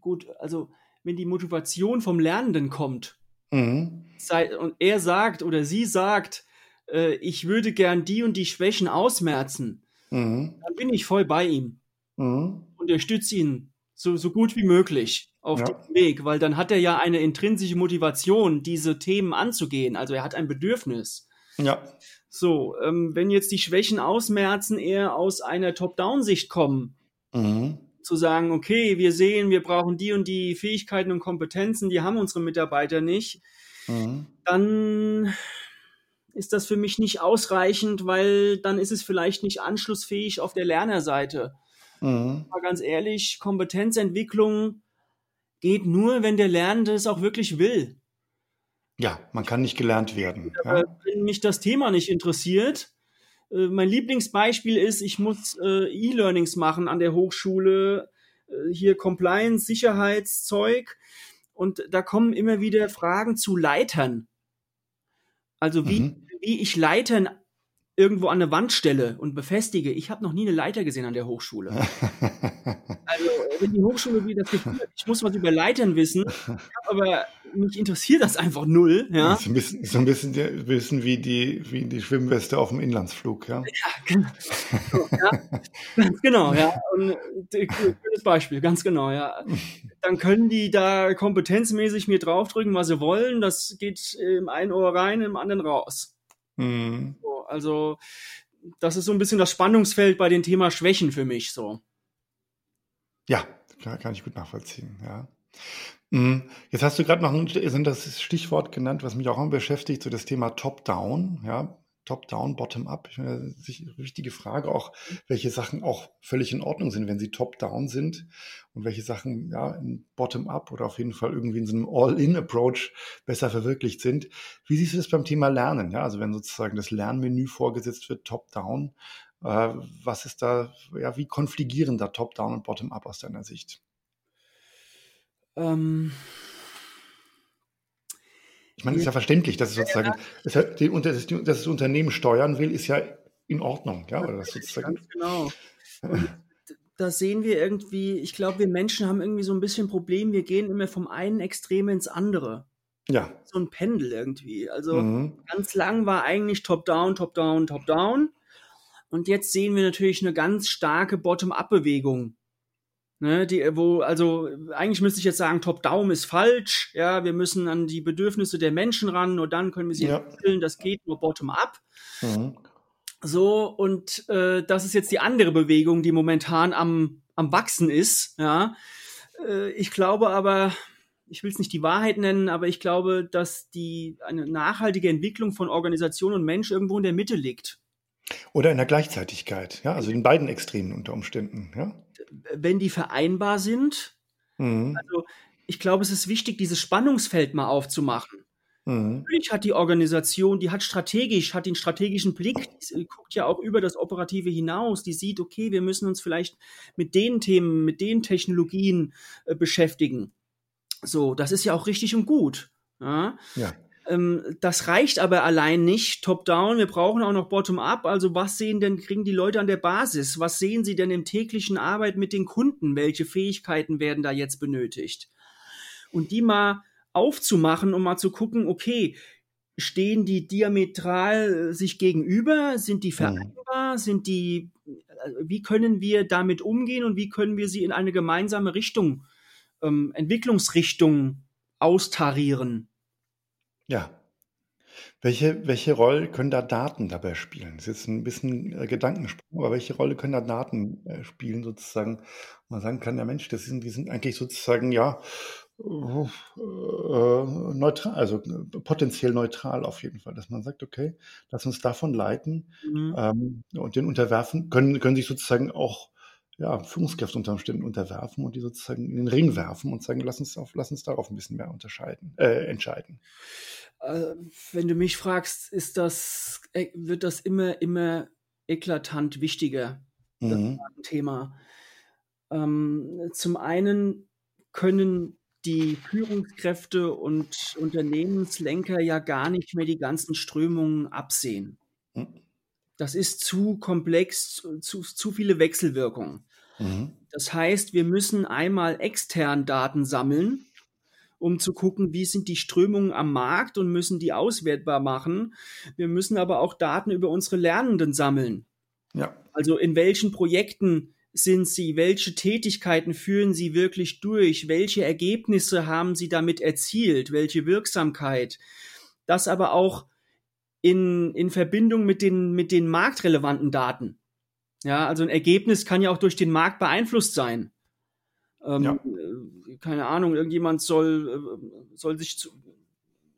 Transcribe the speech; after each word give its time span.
Gut, 0.00 0.26
also 0.38 0.70
wenn 1.02 1.16
die 1.16 1.26
Motivation 1.26 2.00
vom 2.00 2.18
Lernenden 2.20 2.70
kommt 2.70 3.18
mhm. 3.50 4.06
sei, 4.18 4.56
und 4.56 4.74
er 4.78 5.00
sagt 5.00 5.42
oder 5.42 5.64
sie 5.64 5.84
sagt, 5.84 6.44
äh, 6.90 7.14
ich 7.16 7.46
würde 7.46 7.72
gern 7.72 8.04
die 8.04 8.22
und 8.22 8.36
die 8.36 8.46
Schwächen 8.46 8.88
ausmerzen, 8.88 9.82
mhm. 10.10 10.54
dann 10.62 10.74
bin 10.76 10.92
ich 10.92 11.04
voll 11.04 11.24
bei 11.24 11.46
ihm. 11.46 11.80
Mhm. 12.16 12.66
Unterstütze 12.76 13.36
ihn 13.36 13.72
so, 13.94 14.16
so 14.16 14.30
gut 14.30 14.56
wie 14.56 14.64
möglich. 14.64 15.30
auf 15.42 15.60
ja. 15.60 15.66
dem 15.66 15.94
Weg, 15.94 16.24
weil 16.24 16.38
dann 16.38 16.56
hat 16.56 16.70
er 16.70 16.78
ja 16.78 16.98
eine 16.98 17.20
intrinsische 17.20 17.76
Motivation, 17.76 18.62
diese 18.62 18.98
Themen 18.98 19.32
anzugehen. 19.32 19.96
Also 19.96 20.14
er 20.14 20.22
hat 20.22 20.34
ein 20.34 20.48
Bedürfnis. 20.48 21.28
Ja. 21.56 21.82
So, 22.28 22.76
ähm, 22.82 23.14
wenn 23.14 23.30
jetzt 23.30 23.50
die 23.50 23.58
Schwächen 23.58 23.98
ausmerzen 23.98 24.78
eher 24.78 25.16
aus 25.16 25.40
einer 25.40 25.74
Top-Down-Sicht 25.74 26.48
kommen, 26.48 26.94
mhm. 27.32 27.78
zu 28.02 28.16
sagen, 28.16 28.52
okay, 28.52 28.98
wir 28.98 29.12
sehen, 29.12 29.50
wir 29.50 29.62
brauchen 29.62 29.96
die 29.96 30.12
und 30.12 30.28
die 30.28 30.54
Fähigkeiten 30.54 31.10
und 31.10 31.20
Kompetenzen, 31.20 31.90
die 31.90 32.02
haben 32.02 32.18
unsere 32.18 32.40
Mitarbeiter 32.40 33.00
nicht, 33.00 33.42
mhm. 33.88 34.26
dann 34.44 35.34
ist 36.34 36.52
das 36.52 36.66
für 36.66 36.76
mich 36.76 36.98
nicht 36.98 37.20
ausreichend, 37.20 38.06
weil 38.06 38.58
dann 38.58 38.78
ist 38.78 38.92
es 38.92 39.02
vielleicht 39.02 39.42
nicht 39.42 39.60
anschlussfähig 39.60 40.40
auf 40.40 40.52
der 40.52 40.64
Lernerseite. 40.64 41.54
Mhm. 42.00 42.46
Mal 42.50 42.60
ganz 42.62 42.80
ehrlich, 42.80 43.38
Kompetenzentwicklung 43.40 44.82
geht 45.60 45.86
nur, 45.86 46.22
wenn 46.22 46.36
der 46.36 46.48
Lernende 46.48 46.94
es 46.94 47.06
auch 47.06 47.20
wirklich 47.20 47.58
will. 47.58 47.96
Ja, 48.98 49.18
man 49.32 49.46
kann 49.46 49.62
nicht 49.62 49.78
gelernt 49.78 50.16
werden. 50.16 50.52
Ja. 50.64 50.82
Wenn 51.04 51.22
mich 51.22 51.40
das 51.40 51.60
Thema 51.60 51.90
nicht 51.90 52.10
interessiert, 52.10 52.92
äh, 53.50 53.68
mein 53.68 53.88
Lieblingsbeispiel 53.88 54.76
ist, 54.76 55.00
ich 55.00 55.18
muss 55.18 55.56
äh, 55.62 55.86
E-Learnings 55.90 56.56
machen 56.56 56.88
an 56.88 56.98
der 56.98 57.14
Hochschule, 57.14 58.10
äh, 58.48 58.72
hier 58.72 58.96
Compliance, 58.96 59.64
Sicherheitszeug 59.64 60.96
und 61.54 61.82
da 61.90 62.02
kommen 62.02 62.32
immer 62.32 62.60
wieder 62.60 62.88
Fragen 62.88 63.36
zu 63.36 63.56
Leitern. 63.56 64.28
Also 65.60 65.88
wie, 65.88 66.00
mhm. 66.00 66.26
wie 66.40 66.60
ich 66.60 66.76
Leitern 66.76 67.28
irgendwo 67.96 68.28
an 68.28 68.40
eine 68.40 68.50
Wand 68.50 68.72
stelle 68.72 69.16
und 69.18 69.34
befestige. 69.34 69.92
Ich 69.92 70.10
habe 70.10 70.22
noch 70.22 70.32
nie 70.32 70.46
eine 70.46 70.56
Leiter 70.56 70.84
gesehen 70.84 71.04
an 71.04 71.12
der 71.12 71.26
Hochschule. 71.26 71.70
also 73.04 73.30
wenn 73.60 73.74
die 73.74 73.82
Hochschule 73.82 74.24
wie 74.26 74.34
das 74.34 74.50
Gefühl 74.50 74.72
hat, 74.72 74.88
ich 74.96 75.06
muss 75.06 75.22
was 75.22 75.34
über 75.34 75.50
Leitern 75.50 75.96
wissen, 75.96 76.24
aber 76.86 77.26
mich 77.54 77.78
interessiert 77.78 78.22
das 78.22 78.38
einfach 78.38 78.64
null. 78.64 79.06
Ja? 79.12 79.36
So 79.36 79.50
ein 79.50 79.54
bisschen, 79.54 79.84
so 79.84 79.98
ein 79.98 80.06
bisschen, 80.06 80.34
ein 80.34 80.64
bisschen 80.64 81.04
wie, 81.04 81.18
die, 81.18 81.62
wie 81.70 81.84
die 81.84 82.00
Schwimmweste 82.00 82.56
auf 82.56 82.70
dem 82.70 82.80
Inlandsflug. 82.80 83.48
Ja, 83.48 83.58
ja 83.58 83.90
genau. 84.06 84.28
So, 84.90 85.08
ja. 85.10 85.60
Ganz 85.96 86.22
genau, 86.22 86.54
ja. 86.54 86.80
Und, 86.94 87.16
äh, 87.54 87.66
schönes 87.70 88.22
Beispiel, 88.24 88.60
ganz 88.62 88.82
genau, 88.82 89.10
ja. 89.10 89.44
Dann 90.02 90.18
können 90.18 90.48
die 90.48 90.70
da 90.70 91.12
kompetenzmäßig 91.14 92.08
mir 92.08 92.18
draufdrücken, 92.18 92.74
was 92.74 92.86
sie 92.86 93.00
wollen. 93.00 93.40
Das 93.40 93.76
geht 93.78 94.14
im 94.14 94.48
einen 94.48 94.72
Ohr 94.72 94.94
rein, 94.94 95.20
im 95.20 95.36
anderen 95.36 95.60
raus. 95.60 96.16
Mhm. 96.56 97.16
So, 97.20 97.44
also 97.46 97.98
das 98.78 98.96
ist 98.96 99.04
so 99.04 99.12
ein 99.12 99.18
bisschen 99.18 99.38
das 99.38 99.50
Spannungsfeld 99.50 100.18
bei 100.18 100.28
dem 100.28 100.42
Thema 100.42 100.70
Schwächen 100.70 101.12
für 101.12 101.24
mich 101.24 101.52
so. 101.52 101.80
Ja, 103.28 103.46
kann 103.82 104.12
ich 104.12 104.24
gut 104.24 104.34
nachvollziehen, 104.34 104.98
ja. 105.02 105.28
Mhm. 106.10 106.50
Jetzt 106.70 106.82
hast 106.82 106.98
du 106.98 107.04
gerade 107.04 107.22
noch 107.22 107.32
ein, 107.32 107.84
das 107.84 108.20
Stichwort 108.20 108.72
genannt, 108.72 109.02
was 109.02 109.14
mich 109.14 109.28
auch 109.28 109.38
immer 109.38 109.48
beschäftigt, 109.48 110.02
so 110.02 110.10
das 110.10 110.24
Thema 110.24 110.50
Top-Down, 110.50 111.42
ja. 111.44 111.78
Top-down, 112.04 112.56
Bottom-up. 112.56 113.08
Wichtige 113.16 114.30
Frage 114.30 114.68
auch, 114.68 114.92
welche 115.26 115.50
Sachen 115.50 115.82
auch 115.82 116.10
völlig 116.20 116.52
in 116.52 116.62
Ordnung 116.62 116.90
sind, 116.90 117.06
wenn 117.06 117.18
sie 117.18 117.30
Top-down 117.30 117.88
sind 117.88 118.26
und 118.72 118.84
welche 118.84 119.02
Sachen 119.02 119.50
ja 119.50 119.74
in 119.74 120.06
Bottom-up 120.16 120.72
oder 120.72 120.86
auf 120.86 120.98
jeden 120.98 121.12
Fall 121.12 121.32
irgendwie 121.32 121.58
in 121.58 121.66
so 121.66 121.76
einem 121.76 121.88
All-in-Approach 121.88 122.92
besser 123.26 123.50
verwirklicht 123.50 124.00
sind. 124.00 124.28
Wie 124.66 124.76
siehst 124.76 124.92
du 124.92 124.96
das 124.96 125.08
beim 125.08 125.24
Thema 125.24 125.48
Lernen? 125.48 125.90
Ja, 125.90 126.02
also 126.02 126.20
wenn 126.20 126.32
sozusagen 126.32 126.76
das 126.76 126.90
Lernmenü 126.90 127.46
vorgesetzt 127.46 128.08
wird, 128.08 128.24
Top-down, 128.24 128.94
äh, 129.42 129.74
was 130.04 130.26
ist 130.26 130.42
da, 130.42 130.72
ja, 130.98 131.16
wie 131.16 131.26
konfligieren 131.26 131.98
da 131.98 132.08
Top-down 132.08 132.54
und 132.54 132.64
Bottom-up 132.64 133.06
aus 133.06 133.18
deiner 133.18 133.44
Sicht? 133.44 133.82
Ähm 135.56 136.12
ich 138.80 138.84
meine, 138.86 138.96
es 138.96 139.02
ist 139.02 139.06
ja 139.06 139.12
verständlich, 139.12 139.58
dass 139.58 139.68
es 139.68 139.74
sozusagen, 139.74 140.12
dass, 140.42 141.26
das 141.44 141.66
Unternehmen 141.66 142.10
steuern 142.10 142.58
will, 142.58 142.70
ist 142.70 142.86
ja 142.86 143.02
in 143.46 143.60
Ordnung, 143.60 144.06
ja, 144.08 144.22
oder 144.22 144.38
das 144.38 144.52
sozusagen. 144.52 144.94
Ganz 144.94 145.08
genau. 145.10 145.52
da 146.96 147.10
sehen 147.10 147.42
wir 147.42 147.58
irgendwie, 147.58 148.18
ich 148.20 148.32
glaube, 148.32 148.60
wir 148.60 148.68
Menschen 148.68 149.06
haben 149.06 149.20
irgendwie 149.20 149.42
so 149.42 149.52
ein 149.52 149.60
bisschen 149.60 149.88
Problem, 149.88 150.32
wir 150.32 150.44
gehen 150.44 150.70
immer 150.70 150.88
vom 150.88 151.08
einen 151.08 151.40
Extrem 151.40 151.90
ins 151.90 152.08
andere. 152.08 152.64
Ja. 153.06 153.30
So 153.44 153.58
ein 153.58 153.68
Pendel 153.68 154.12
irgendwie. 154.12 154.70
Also 154.70 155.02
mhm. 155.02 155.42
ganz 155.46 155.74
lang 155.74 156.06
war 156.06 156.24
eigentlich 156.24 156.62
Top-Down, 156.62 157.16
Top-Down, 157.16 157.66
Top-Down. 157.66 158.30
Und 159.10 159.28
jetzt 159.28 159.52
sehen 159.52 159.76
wir 159.76 159.82
natürlich 159.82 160.22
eine 160.22 160.32
ganz 160.32 160.68
starke 160.68 161.18
Bottom-up-Bewegung. 161.18 162.34
Ne, 163.22 163.46
die, 163.46 163.76
wo, 163.76 164.00
also 164.00 164.48
eigentlich 164.74 165.02
müsste 165.02 165.18
ich 165.18 165.24
jetzt 165.24 165.36
sagen, 165.36 165.60
Top-Down 165.60 166.10
ist 166.10 166.24
falsch. 166.24 166.90
Ja, 166.94 167.22
wir 167.22 167.34
müssen 167.34 167.68
an 167.68 167.86
die 167.86 168.00
Bedürfnisse 168.00 168.58
der 168.58 168.72
Menschen 168.72 169.10
ran, 169.10 169.34
nur 169.34 169.46
dann 169.46 169.72
können 169.72 169.90
wir 169.90 169.94
sie 169.94 170.06
ja. 170.06 170.16
entwickeln. 170.16 170.62
Das 170.62 170.78
geht 170.78 171.06
nur 171.06 171.20
bottom-up. 171.20 171.78
Mhm. 172.22 172.56
So, 173.22 173.66
und 173.66 174.26
äh, 174.30 174.62
das 174.62 174.86
ist 174.86 174.94
jetzt 174.94 175.12
die 175.12 175.18
andere 175.18 175.52
Bewegung, 175.52 176.02
die 176.02 176.12
momentan 176.12 176.72
am, 176.72 177.20
am 177.36 177.52
Wachsen 177.52 177.90
ist. 177.90 178.38
Ja. 178.38 178.74
Äh, 179.46 179.70
ich 179.72 179.90
glaube 179.90 180.30
aber, 180.30 180.72
ich 181.26 181.42
will 181.42 181.50
es 181.50 181.58
nicht 181.58 181.74
die 181.74 181.82
Wahrheit 181.82 182.16
nennen, 182.16 182.48
aber 182.48 182.68
ich 182.68 182.80
glaube, 182.80 183.28
dass 183.30 183.68
die 183.68 184.16
eine 184.24 184.46
nachhaltige 184.46 185.10
Entwicklung 185.10 185.52
von 185.52 185.68
Organisation 185.68 186.32
und 186.32 186.44
Mensch 186.44 186.70
irgendwo 186.70 186.96
in 186.96 187.02
der 187.02 187.12
Mitte 187.12 187.36
liegt. 187.36 187.80
Oder 188.54 188.70
in 188.70 188.78
der 188.78 188.86
Gleichzeitigkeit, 188.86 189.82
ja, 189.84 189.92
also 189.92 190.10
in 190.10 190.22
beiden 190.22 190.48
Extremen 190.48 190.94
unter 190.94 191.12
Umständen, 191.12 191.70
ja 191.76 191.94
wenn 192.54 192.78
die 192.78 192.90
vereinbar 192.90 193.58
sind. 193.58 194.16
Mhm. 194.58 194.98
Also 195.02 195.24
ich 195.66 195.78
glaube, 195.78 196.02
es 196.02 196.10
ist 196.10 196.28
wichtig, 196.28 196.58
dieses 196.58 196.80
Spannungsfeld 196.80 197.54
mal 197.54 197.68
aufzumachen. 197.68 198.44
Mhm. 198.84 199.18
Natürlich 199.18 199.52
hat 199.52 199.64
die 199.64 199.72
Organisation, 199.72 200.58
die 200.58 200.70
hat 200.70 200.82
strategisch, 200.82 201.54
hat 201.54 201.66
den 201.66 201.74
strategischen 201.74 202.34
Blick, 202.34 202.56
die 202.90 203.06
guckt 203.06 203.34
ja 203.34 203.46
auch 203.46 203.58
über 203.58 203.80
das 203.80 203.96
Operative 203.96 204.50
hinaus, 204.50 205.02
die 205.02 205.12
sieht, 205.12 205.38
okay, 205.38 205.70
wir 205.70 205.82
müssen 205.82 206.08
uns 206.08 206.20
vielleicht 206.20 206.56
mit 206.96 207.14
den 207.14 207.40
Themen, 207.40 207.84
mit 207.84 208.00
den 208.00 208.22
Technologien 208.22 209.14
äh, 209.44 209.54
beschäftigen. 209.54 210.32
So, 211.02 211.34
das 211.34 211.52
ist 211.52 211.64
ja 211.64 211.74
auch 211.74 211.86
richtig 211.86 212.14
und 212.14 212.26
gut. 212.26 212.70
Ja. 213.00 213.38
ja. 213.54 213.72
Ähm, 214.10 214.56
das 214.60 214.88
reicht 214.88 215.20
aber 215.20 215.44
allein 215.44 215.84
nicht 215.84 216.24
top-down. 216.24 216.78
Wir 216.78 216.86
brauchen 216.86 217.22
auch 217.22 217.32
noch 217.32 217.48
bottom-up. 217.48 218.04
Also 218.04 218.34
was 218.34 218.58
sehen 218.58 218.80
denn, 218.80 218.98
kriegen 218.98 219.24
die 219.24 219.32
Leute 219.32 219.60
an 219.60 219.68
der 219.68 219.76
Basis? 219.76 220.40
Was 220.40 220.58
sehen 220.58 220.84
sie 220.84 220.96
denn 220.96 221.10
im 221.10 221.24
täglichen 221.24 221.78
Arbeit 221.78 222.16
mit 222.16 222.32
den 222.32 222.44
Kunden? 222.44 222.96
Welche 222.96 223.24
Fähigkeiten 223.24 224.00
werden 224.00 224.22
da 224.22 224.32
jetzt 224.32 224.58
benötigt? 224.58 225.30
Und 226.10 226.32
die 226.32 226.42
mal 226.42 226.82
aufzumachen 227.12 227.94
und 227.94 228.02
mal 228.02 228.16
zu 228.16 228.32
gucken, 228.32 228.66
okay, 228.66 229.16
stehen 229.78 230.24
die 230.24 230.48
diametral 230.48 231.72
sich 231.72 231.98
gegenüber? 231.98 232.78
Sind 232.78 233.04
die 233.04 233.12
mhm. 233.12 233.16
vereinbar? 233.16 233.98
Sind 233.98 234.26
die, 234.26 234.70
äh, 234.86 235.30
wie 235.44 235.62
können 235.62 236.00
wir 236.00 236.24
damit 236.24 236.62
umgehen 236.62 237.04
und 237.04 237.16
wie 237.16 237.28
können 237.28 237.56
wir 237.56 237.68
sie 237.68 237.84
in 237.84 237.92
eine 237.92 238.10
gemeinsame 238.10 238.74
Richtung, 238.74 239.24
ähm, 239.82 240.10
Entwicklungsrichtung 240.14 241.44
austarieren? 241.78 242.89
Ja. 243.90 244.10
Welche, 245.22 245.66
welche 245.66 245.92
Rolle 245.92 246.30
können 246.30 246.50
da 246.50 246.62
Daten 246.62 247.08
dabei 247.08 247.34
spielen? 247.34 247.76
Das 247.76 247.86
ist 247.86 247.98
jetzt 247.98 248.08
ein 248.08 248.24
bisschen 248.24 248.72
äh, 248.78 248.86
Gedankensprung, 248.86 249.58
aber 249.60 249.72
welche 249.72 249.94
Rolle 249.94 250.16
können 250.16 250.32
da 250.32 250.40
Daten 250.40 251.04
äh, 251.06 251.24
spielen, 251.24 251.62
sozusagen? 251.62 252.22
Man 252.68 252.80
sagen 252.80 253.00
kann, 253.00 253.18
ja 253.18 253.24
Mensch, 253.24 253.48
das 253.48 253.64
sind, 253.64 253.84
die 253.84 253.90
sind 253.90 254.10
eigentlich 254.10 254.36
sozusagen 254.36 254.92
ja 254.92 255.20
äh, 255.78 256.26
neutral, 256.56 258.14
also 258.14 258.42
äh, 258.42 258.80
potenziell 258.80 259.32
neutral 259.32 259.84
auf 259.84 260.02
jeden 260.02 260.20
Fall, 260.20 260.34
dass 260.34 260.50
man 260.50 260.62
sagt, 260.62 260.82
okay, 260.82 261.16
lass 261.50 261.66
uns 261.66 261.80
davon 261.80 262.14
leiten 262.14 262.72
Mhm. 262.82 263.14
ähm, 263.16 263.64
und 263.76 263.96
den 263.96 264.06
unterwerfen, 264.06 264.70
können, 264.70 265.00
können 265.00 265.16
sich 265.16 265.26
sozusagen 265.26 265.70
auch 265.70 266.10
ja, 266.60 266.78
Führungskräfte 266.84 267.38
unter 267.38 267.52
Umständen 267.52 267.84
unterwerfen 267.84 268.44
und 268.44 268.54
die 268.54 268.60
sozusagen 268.60 269.06
in 269.06 269.16
den 269.16 269.28
Ring 269.28 269.56
werfen 269.56 269.92
und 269.92 270.02
sagen, 270.02 270.20
lass 270.20 270.40
uns, 270.40 270.58
auf, 270.58 270.74
lass 270.74 270.90
uns 270.90 271.02
darauf 271.02 271.30
ein 271.30 271.34
bisschen 271.34 271.56
mehr 271.56 271.70
unterscheiden, 271.70 272.34
äh, 272.36 272.66
entscheiden. 272.66 273.18
Äh, 274.00 274.34
wenn 274.72 274.86
du 274.86 274.94
mich 274.94 275.16
fragst, 275.16 275.72
ist 275.72 275.96
das, 275.96 276.60
äh, 276.74 276.88
wird 276.94 277.24
das 277.24 277.40
immer, 277.40 277.80
immer 277.80 278.28
eklatant 278.66 279.40
wichtiger, 279.40 280.04
das 280.40 280.58
mhm. 280.58 280.78
Thema. 281.02 281.58
Ähm, 282.50 283.30
zum 283.32 283.56
einen 283.56 284.28
können 284.72 285.38
die 285.64 285.96
Führungskräfte 285.96 287.12
und 287.12 287.74
Unternehmenslenker 287.78 289.00
ja 289.00 289.18
gar 289.18 289.48
nicht 289.48 289.74
mehr 289.74 289.86
die 289.86 289.98
ganzen 289.98 290.34
Strömungen 290.34 291.06
absehen. 291.08 291.78
Mhm. 292.14 292.42
Das 292.98 293.14
ist 293.14 293.40
zu 293.40 293.78
komplex, 293.78 294.62
zu, 294.82 295.00
zu 295.00 295.32
viele 295.32 295.58
Wechselwirkungen. 295.58 296.44
Mhm. 296.80 297.12
Das 297.30 297.52
heißt, 297.52 297.92
wir 297.92 298.04
müssen 298.04 298.44
einmal 298.44 299.00
extern 299.00 299.66
Daten 299.66 300.04
sammeln, 300.04 300.66
um 301.38 301.58
zu 301.58 301.72
gucken, 301.72 302.12
wie 302.12 302.24
sind 302.24 302.48
die 302.48 302.56
Strömungen 302.56 303.12
am 303.12 303.32
Markt 303.32 303.78
und 303.78 303.90
müssen 303.90 304.18
die 304.18 304.32
auswertbar 304.32 305.00
machen. 305.00 305.54
Wir 305.96 306.08
müssen 306.08 306.36
aber 306.36 306.60
auch 306.60 306.74
Daten 306.74 307.10
über 307.10 307.28
unsere 307.30 307.56
Lernenden 307.56 308.12
sammeln. 308.12 308.66
Ja. 309.14 309.36
Also 309.52 309.78
in 309.78 309.96
welchen 309.96 310.32
Projekten 310.32 311.14
sind 311.32 311.66
sie, 311.66 311.96
welche 311.96 312.34
Tätigkeiten 312.34 313.14
führen 313.14 313.54
sie 313.54 313.74
wirklich 313.74 314.20
durch, 314.20 314.68
welche 314.68 315.04
Ergebnisse 315.04 315.86
haben 315.86 316.14
sie 316.14 316.28
damit 316.28 316.60
erzielt, 316.60 317.30
welche 317.30 317.66
Wirksamkeit. 317.66 318.58
Das 319.26 319.46
aber 319.46 319.72
auch 319.72 320.06
in, 320.82 321.34
in 321.34 321.50
Verbindung 321.50 322.04
mit 322.04 322.22
den, 322.22 322.52
mit 322.52 322.72
den 322.72 322.88
marktrelevanten 322.88 323.70
Daten. 323.70 324.19
Ja, 324.84 325.06
also 325.06 325.22
ein 325.22 325.28
Ergebnis 325.28 325.84
kann 325.84 326.02
ja 326.02 326.10
auch 326.10 326.18
durch 326.18 326.36
den 326.36 326.50
Markt 326.50 326.78
beeinflusst 326.78 327.34
sein. 327.34 327.70
Ähm, 328.64 328.82
ja. 328.82 328.92
Äh, 328.94 329.76
keine 329.80 330.06
Ahnung, 330.06 330.34
irgendjemand 330.34 330.82
soll, 330.82 331.60
äh, 331.92 331.96
soll 331.96 332.18
sich 332.18 332.38
zu 332.38 332.50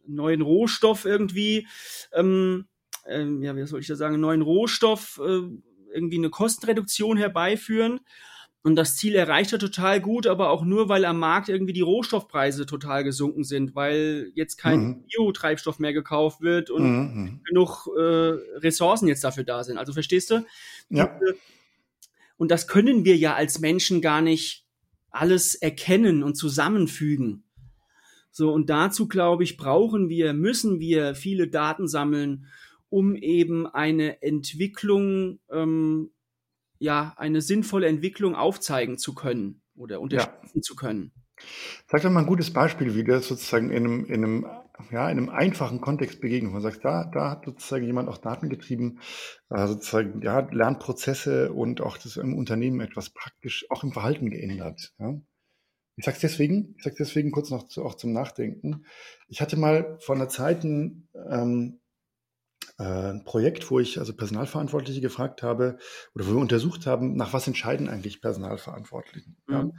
neuen 0.07 0.43
Rohstoff 0.43 1.05
irgendwie, 1.05 1.67
ähm, 2.13 2.67
äh, 3.07 3.25
ja, 3.41 3.57
wie 3.57 3.67
soll 3.67 3.81
ich 3.81 3.87
da 3.87 3.97
sagen, 3.97 4.21
neuen 4.21 4.43
Rohstoff 4.43 5.21
äh, 5.25 5.43
irgendwie 5.93 6.19
eine 6.19 6.31
Kostenreduktion 6.31 7.17
herbeiführen. 7.17 8.01
Und 8.65 8.77
das 8.77 8.97
Ziel 8.97 9.17
erreicht 9.17 9.53
er 9.53 9.59
total 9.59 10.01
gut, 10.01 10.29
aber 10.29 10.51
auch 10.51 10.65
nur, 10.65 10.89
weil 10.89 11.05
am 11.05 11.19
Markt 11.19 11.49
irgendwie 11.49 11.73
die 11.73 11.81
Rohstoffpreise 11.81 12.65
total 12.65 13.03
gesunken 13.03 13.43
sind, 13.43 13.75
weil 13.75 14.31
jetzt 14.35 14.57
kein 14.57 14.81
mhm. 14.81 15.05
Biotreibstoff 15.09 15.81
mehr 15.81 15.93
gekauft 15.93 16.41
wird 16.43 16.71
und 16.71 16.85
mhm. 16.85 17.41
genug 17.45 17.89
äh, 17.99 18.01
Ressourcen 18.01 19.09
jetzt 19.09 19.25
dafür 19.25 19.43
da 19.43 19.65
sind. 19.65 19.79
Also 19.79 19.93
verstehst 19.93 20.31
du? 20.31 20.47
Ja. 20.91 21.19
Und 22.37 22.53
das 22.53 22.69
können 22.69 23.05
wir 23.05 23.17
ja 23.17 23.35
als 23.35 23.59
Menschen 23.59 24.01
gar 24.01 24.23
nicht 24.23 24.65
alles 25.11 25.57
erkennen 25.57 26.23
und 26.23 26.37
zusammenfügen. 26.37 27.45
So, 28.31 28.53
und 28.53 28.71
dazu, 28.71 29.09
glaube 29.09 29.45
ich, 29.45 29.57
brauchen 29.57 30.09
wir, 30.09 30.33
müssen 30.33 30.81
wir 30.81 31.15
viele 31.15 31.49
Daten 31.49 31.87
sammeln, 31.87 32.47
um 32.89 33.15
eben 33.17 33.67
eine 33.67 34.23
Entwicklung 34.23 35.41
ähm, 35.51 36.11
ja 36.83 37.15
eine 37.17 37.41
sinnvolle 37.41 37.87
Entwicklung 37.87 38.35
aufzeigen 38.35 38.99
zu 38.99 39.15
können 39.15 39.63
oder 39.75 40.01
unterstützen 40.01 40.59
ja. 40.59 40.63
zu 40.63 40.75
können. 40.75 41.13
Sag 41.89 42.03
doch 42.03 42.11
mal 42.11 42.21
ein 42.21 42.27
gutes 42.27 42.53
Beispiel, 42.53 42.95
wie 42.95 43.05
das 43.05 43.29
sozusagen 43.29 43.71
in 43.71 43.85
einem, 43.85 44.05
in 44.07 44.25
einem, 44.25 44.47
ja, 44.91 45.09
in 45.11 45.19
einem 45.19 45.29
einfachen 45.29 45.81
Kontext 45.81 46.21
begegnet. 46.21 46.53
Man 46.53 46.63
sagt, 46.63 46.85
da, 46.85 47.05
da 47.05 47.31
hat 47.31 47.45
sozusagen 47.45 47.85
jemand 47.85 48.09
auch 48.09 48.19
Daten 48.19 48.49
getrieben, 48.49 49.01
äh, 49.51 49.67
sozusagen, 49.67 50.23
ja, 50.23 50.41
Lernprozesse 50.41 51.53
und 51.53 51.81
auch 51.81 51.99
das 51.99 52.17
im 52.17 52.37
Unternehmen 52.37 52.81
etwas 52.81 53.11
praktisch 53.11 53.67
auch 53.71 53.83
im 53.83 53.93
Verhalten 53.93 54.31
geändert. 54.31 54.93
Ja. 54.99 55.15
Ich 55.97 56.05
sag's 56.05 56.21
deswegen, 56.21 56.75
ich 56.77 56.85
sag's 56.85 56.97
deswegen 56.97 57.33
kurz 57.33 57.51
noch 57.51 57.69
zu, 57.69 57.85
auch 57.85 57.95
zum 57.95 58.13
Nachdenken. 58.13 58.87
Ich 59.29 59.41
hatte 59.41 59.57
mal 59.59 59.99
vor 60.01 60.15
einer 60.15 60.29
Zeit 60.29 60.65
ein, 60.65 61.09
ähm, 61.31 61.81
äh, 61.81 61.82
ein 62.79 63.25
Projekt, 63.25 63.71
wo 63.71 63.79
ich 63.79 63.99
also 63.99 64.15
Personalverantwortliche 64.15 65.01
gefragt 65.01 65.43
habe 65.43 65.79
oder 66.15 66.27
wo 66.27 66.31
wir 66.33 66.41
untersucht 66.41 66.87
haben, 66.87 67.17
nach 67.17 67.33
was 67.33 67.47
entscheiden 67.47 67.89
eigentlich 67.89 68.21
Personalverantwortlichen. 68.21 69.37
Mhm. 69.47 69.55
Ja? 69.55 69.71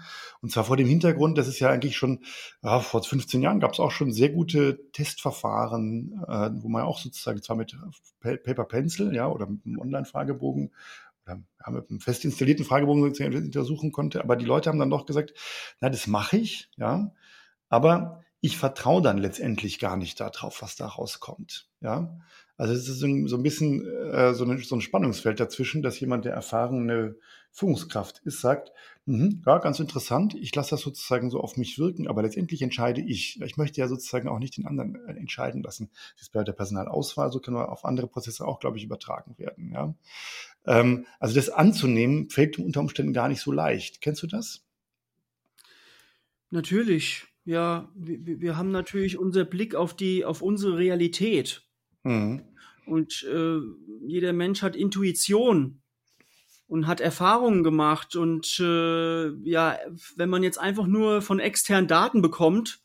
Und 0.41 0.51
zwar 0.51 0.63
vor 0.63 0.77
dem 0.77 0.87
Hintergrund, 0.87 1.37
dass 1.37 1.47
es 1.47 1.59
ja 1.59 1.69
eigentlich 1.69 1.97
schon, 1.97 2.23
ja, 2.61 2.79
vor 2.79 3.03
15 3.03 3.41
Jahren 3.41 3.59
gab 3.59 3.73
es 3.73 3.79
auch 3.79 3.91
schon 3.91 4.11
sehr 4.11 4.29
gute 4.29 4.91
Testverfahren, 4.91 6.23
äh, 6.27 6.49
wo 6.53 6.69
man 6.69 6.83
auch 6.83 6.99
sozusagen 6.99 7.41
zwar 7.41 7.55
mit 7.55 7.75
Paper 8.19 8.65
Pencil 8.65 9.13
ja, 9.13 9.27
oder 9.27 9.47
mit 9.47 9.65
einem 9.65 9.79
Online-Fragebogen 9.79 10.71
oder 11.25 11.39
ja, 11.65 11.71
mit 11.71 11.89
einem 11.89 11.99
fest 11.99 12.25
installierten 12.25 12.65
Fragebogen 12.65 13.03
untersuchen 13.03 13.91
konnte, 13.91 14.23
aber 14.23 14.35
die 14.35 14.45
Leute 14.45 14.69
haben 14.69 14.79
dann 14.79 14.89
doch 14.89 15.05
gesagt, 15.05 15.33
na, 15.81 15.89
das 15.89 16.07
mache 16.07 16.37
ich, 16.37 16.69
ja, 16.77 17.11
aber 17.69 18.23
ich 18.39 18.57
vertraue 18.57 19.01
dann 19.01 19.17
letztendlich 19.17 19.79
gar 19.79 19.95
nicht 19.95 20.19
darauf, 20.19 20.61
was 20.61 20.75
da 20.75 20.85
rauskommt. 20.85 21.69
Ja, 21.79 22.19
also 22.55 22.73
es 22.73 22.87
ist 22.87 22.99
so 22.99 23.07
ein, 23.07 23.43
bisschen 23.43 23.85
äh, 23.85 24.33
so, 24.33 24.45
ein, 24.45 24.57
so, 24.59 24.75
ein, 24.75 24.81
Spannungsfeld 24.81 25.39
dazwischen, 25.39 25.81
dass 25.81 25.99
jemand, 25.99 26.25
der 26.25 26.33
erfahrene 26.33 27.15
Führungskraft 27.51 28.21
ist, 28.25 28.41
sagt, 28.41 28.71
mh, 29.05 29.41
ja, 29.45 29.57
ganz 29.57 29.79
interessant, 29.79 30.35
ich 30.35 30.53
lasse 30.53 30.71
das 30.71 30.81
sozusagen 30.81 31.31
so 31.31 31.39
auf 31.39 31.57
mich 31.57 31.79
wirken, 31.79 32.07
aber 32.07 32.21
letztendlich 32.21 32.61
entscheide 32.61 33.01
ich. 33.01 33.41
Ich 33.41 33.57
möchte 33.57 33.81
ja 33.81 33.87
sozusagen 33.87 34.27
auch 34.27 34.37
nicht 34.37 34.57
den 34.57 34.67
anderen 34.67 34.95
äh, 35.07 35.13
entscheiden 35.13 35.63
lassen. 35.63 35.89
Das 36.13 36.23
ist 36.23 36.31
bei 36.31 36.43
der 36.43 36.53
Personalauswahl, 36.53 37.31
so 37.31 37.39
können 37.39 37.57
wir 37.57 37.71
auf 37.71 37.85
andere 37.85 38.07
Prozesse 38.07 38.45
auch, 38.45 38.59
glaube 38.59 38.77
ich, 38.77 38.83
übertragen 38.83 39.35
werden. 39.39 39.71
Ja? 39.71 39.95
Ähm, 40.65 41.07
also 41.19 41.33
das 41.35 41.49
anzunehmen, 41.49 42.29
fällt 42.29 42.59
unter 42.59 42.81
Umständen 42.81 43.13
gar 43.13 43.29
nicht 43.29 43.41
so 43.41 43.51
leicht. 43.51 43.99
Kennst 44.01 44.21
du 44.21 44.27
das? 44.27 44.63
Natürlich. 46.51 47.25
Ja, 47.45 47.91
wir, 47.95 48.39
wir 48.39 48.57
haben 48.57 48.71
natürlich 48.71 49.17
unser 49.17 49.43
Blick 49.43 49.73
auf 49.73 49.95
die, 49.95 50.23
auf 50.23 50.41
unsere 50.43 50.77
Realität. 50.77 51.63
Mhm. 52.03 52.43
Und 52.85 53.23
äh, 53.23 53.59
jeder 54.05 54.33
Mensch 54.33 54.61
hat 54.61 54.75
Intuition 54.75 55.81
und 56.67 56.87
hat 56.87 57.01
Erfahrungen 57.01 57.63
gemacht. 57.63 58.15
Und 58.15 58.59
äh, 58.59 59.29
ja, 59.43 59.77
wenn 60.15 60.29
man 60.29 60.43
jetzt 60.43 60.59
einfach 60.59 60.85
nur 60.85 61.21
von 61.21 61.39
externen 61.39 61.87
Daten 61.87 62.21
bekommt, 62.21 62.81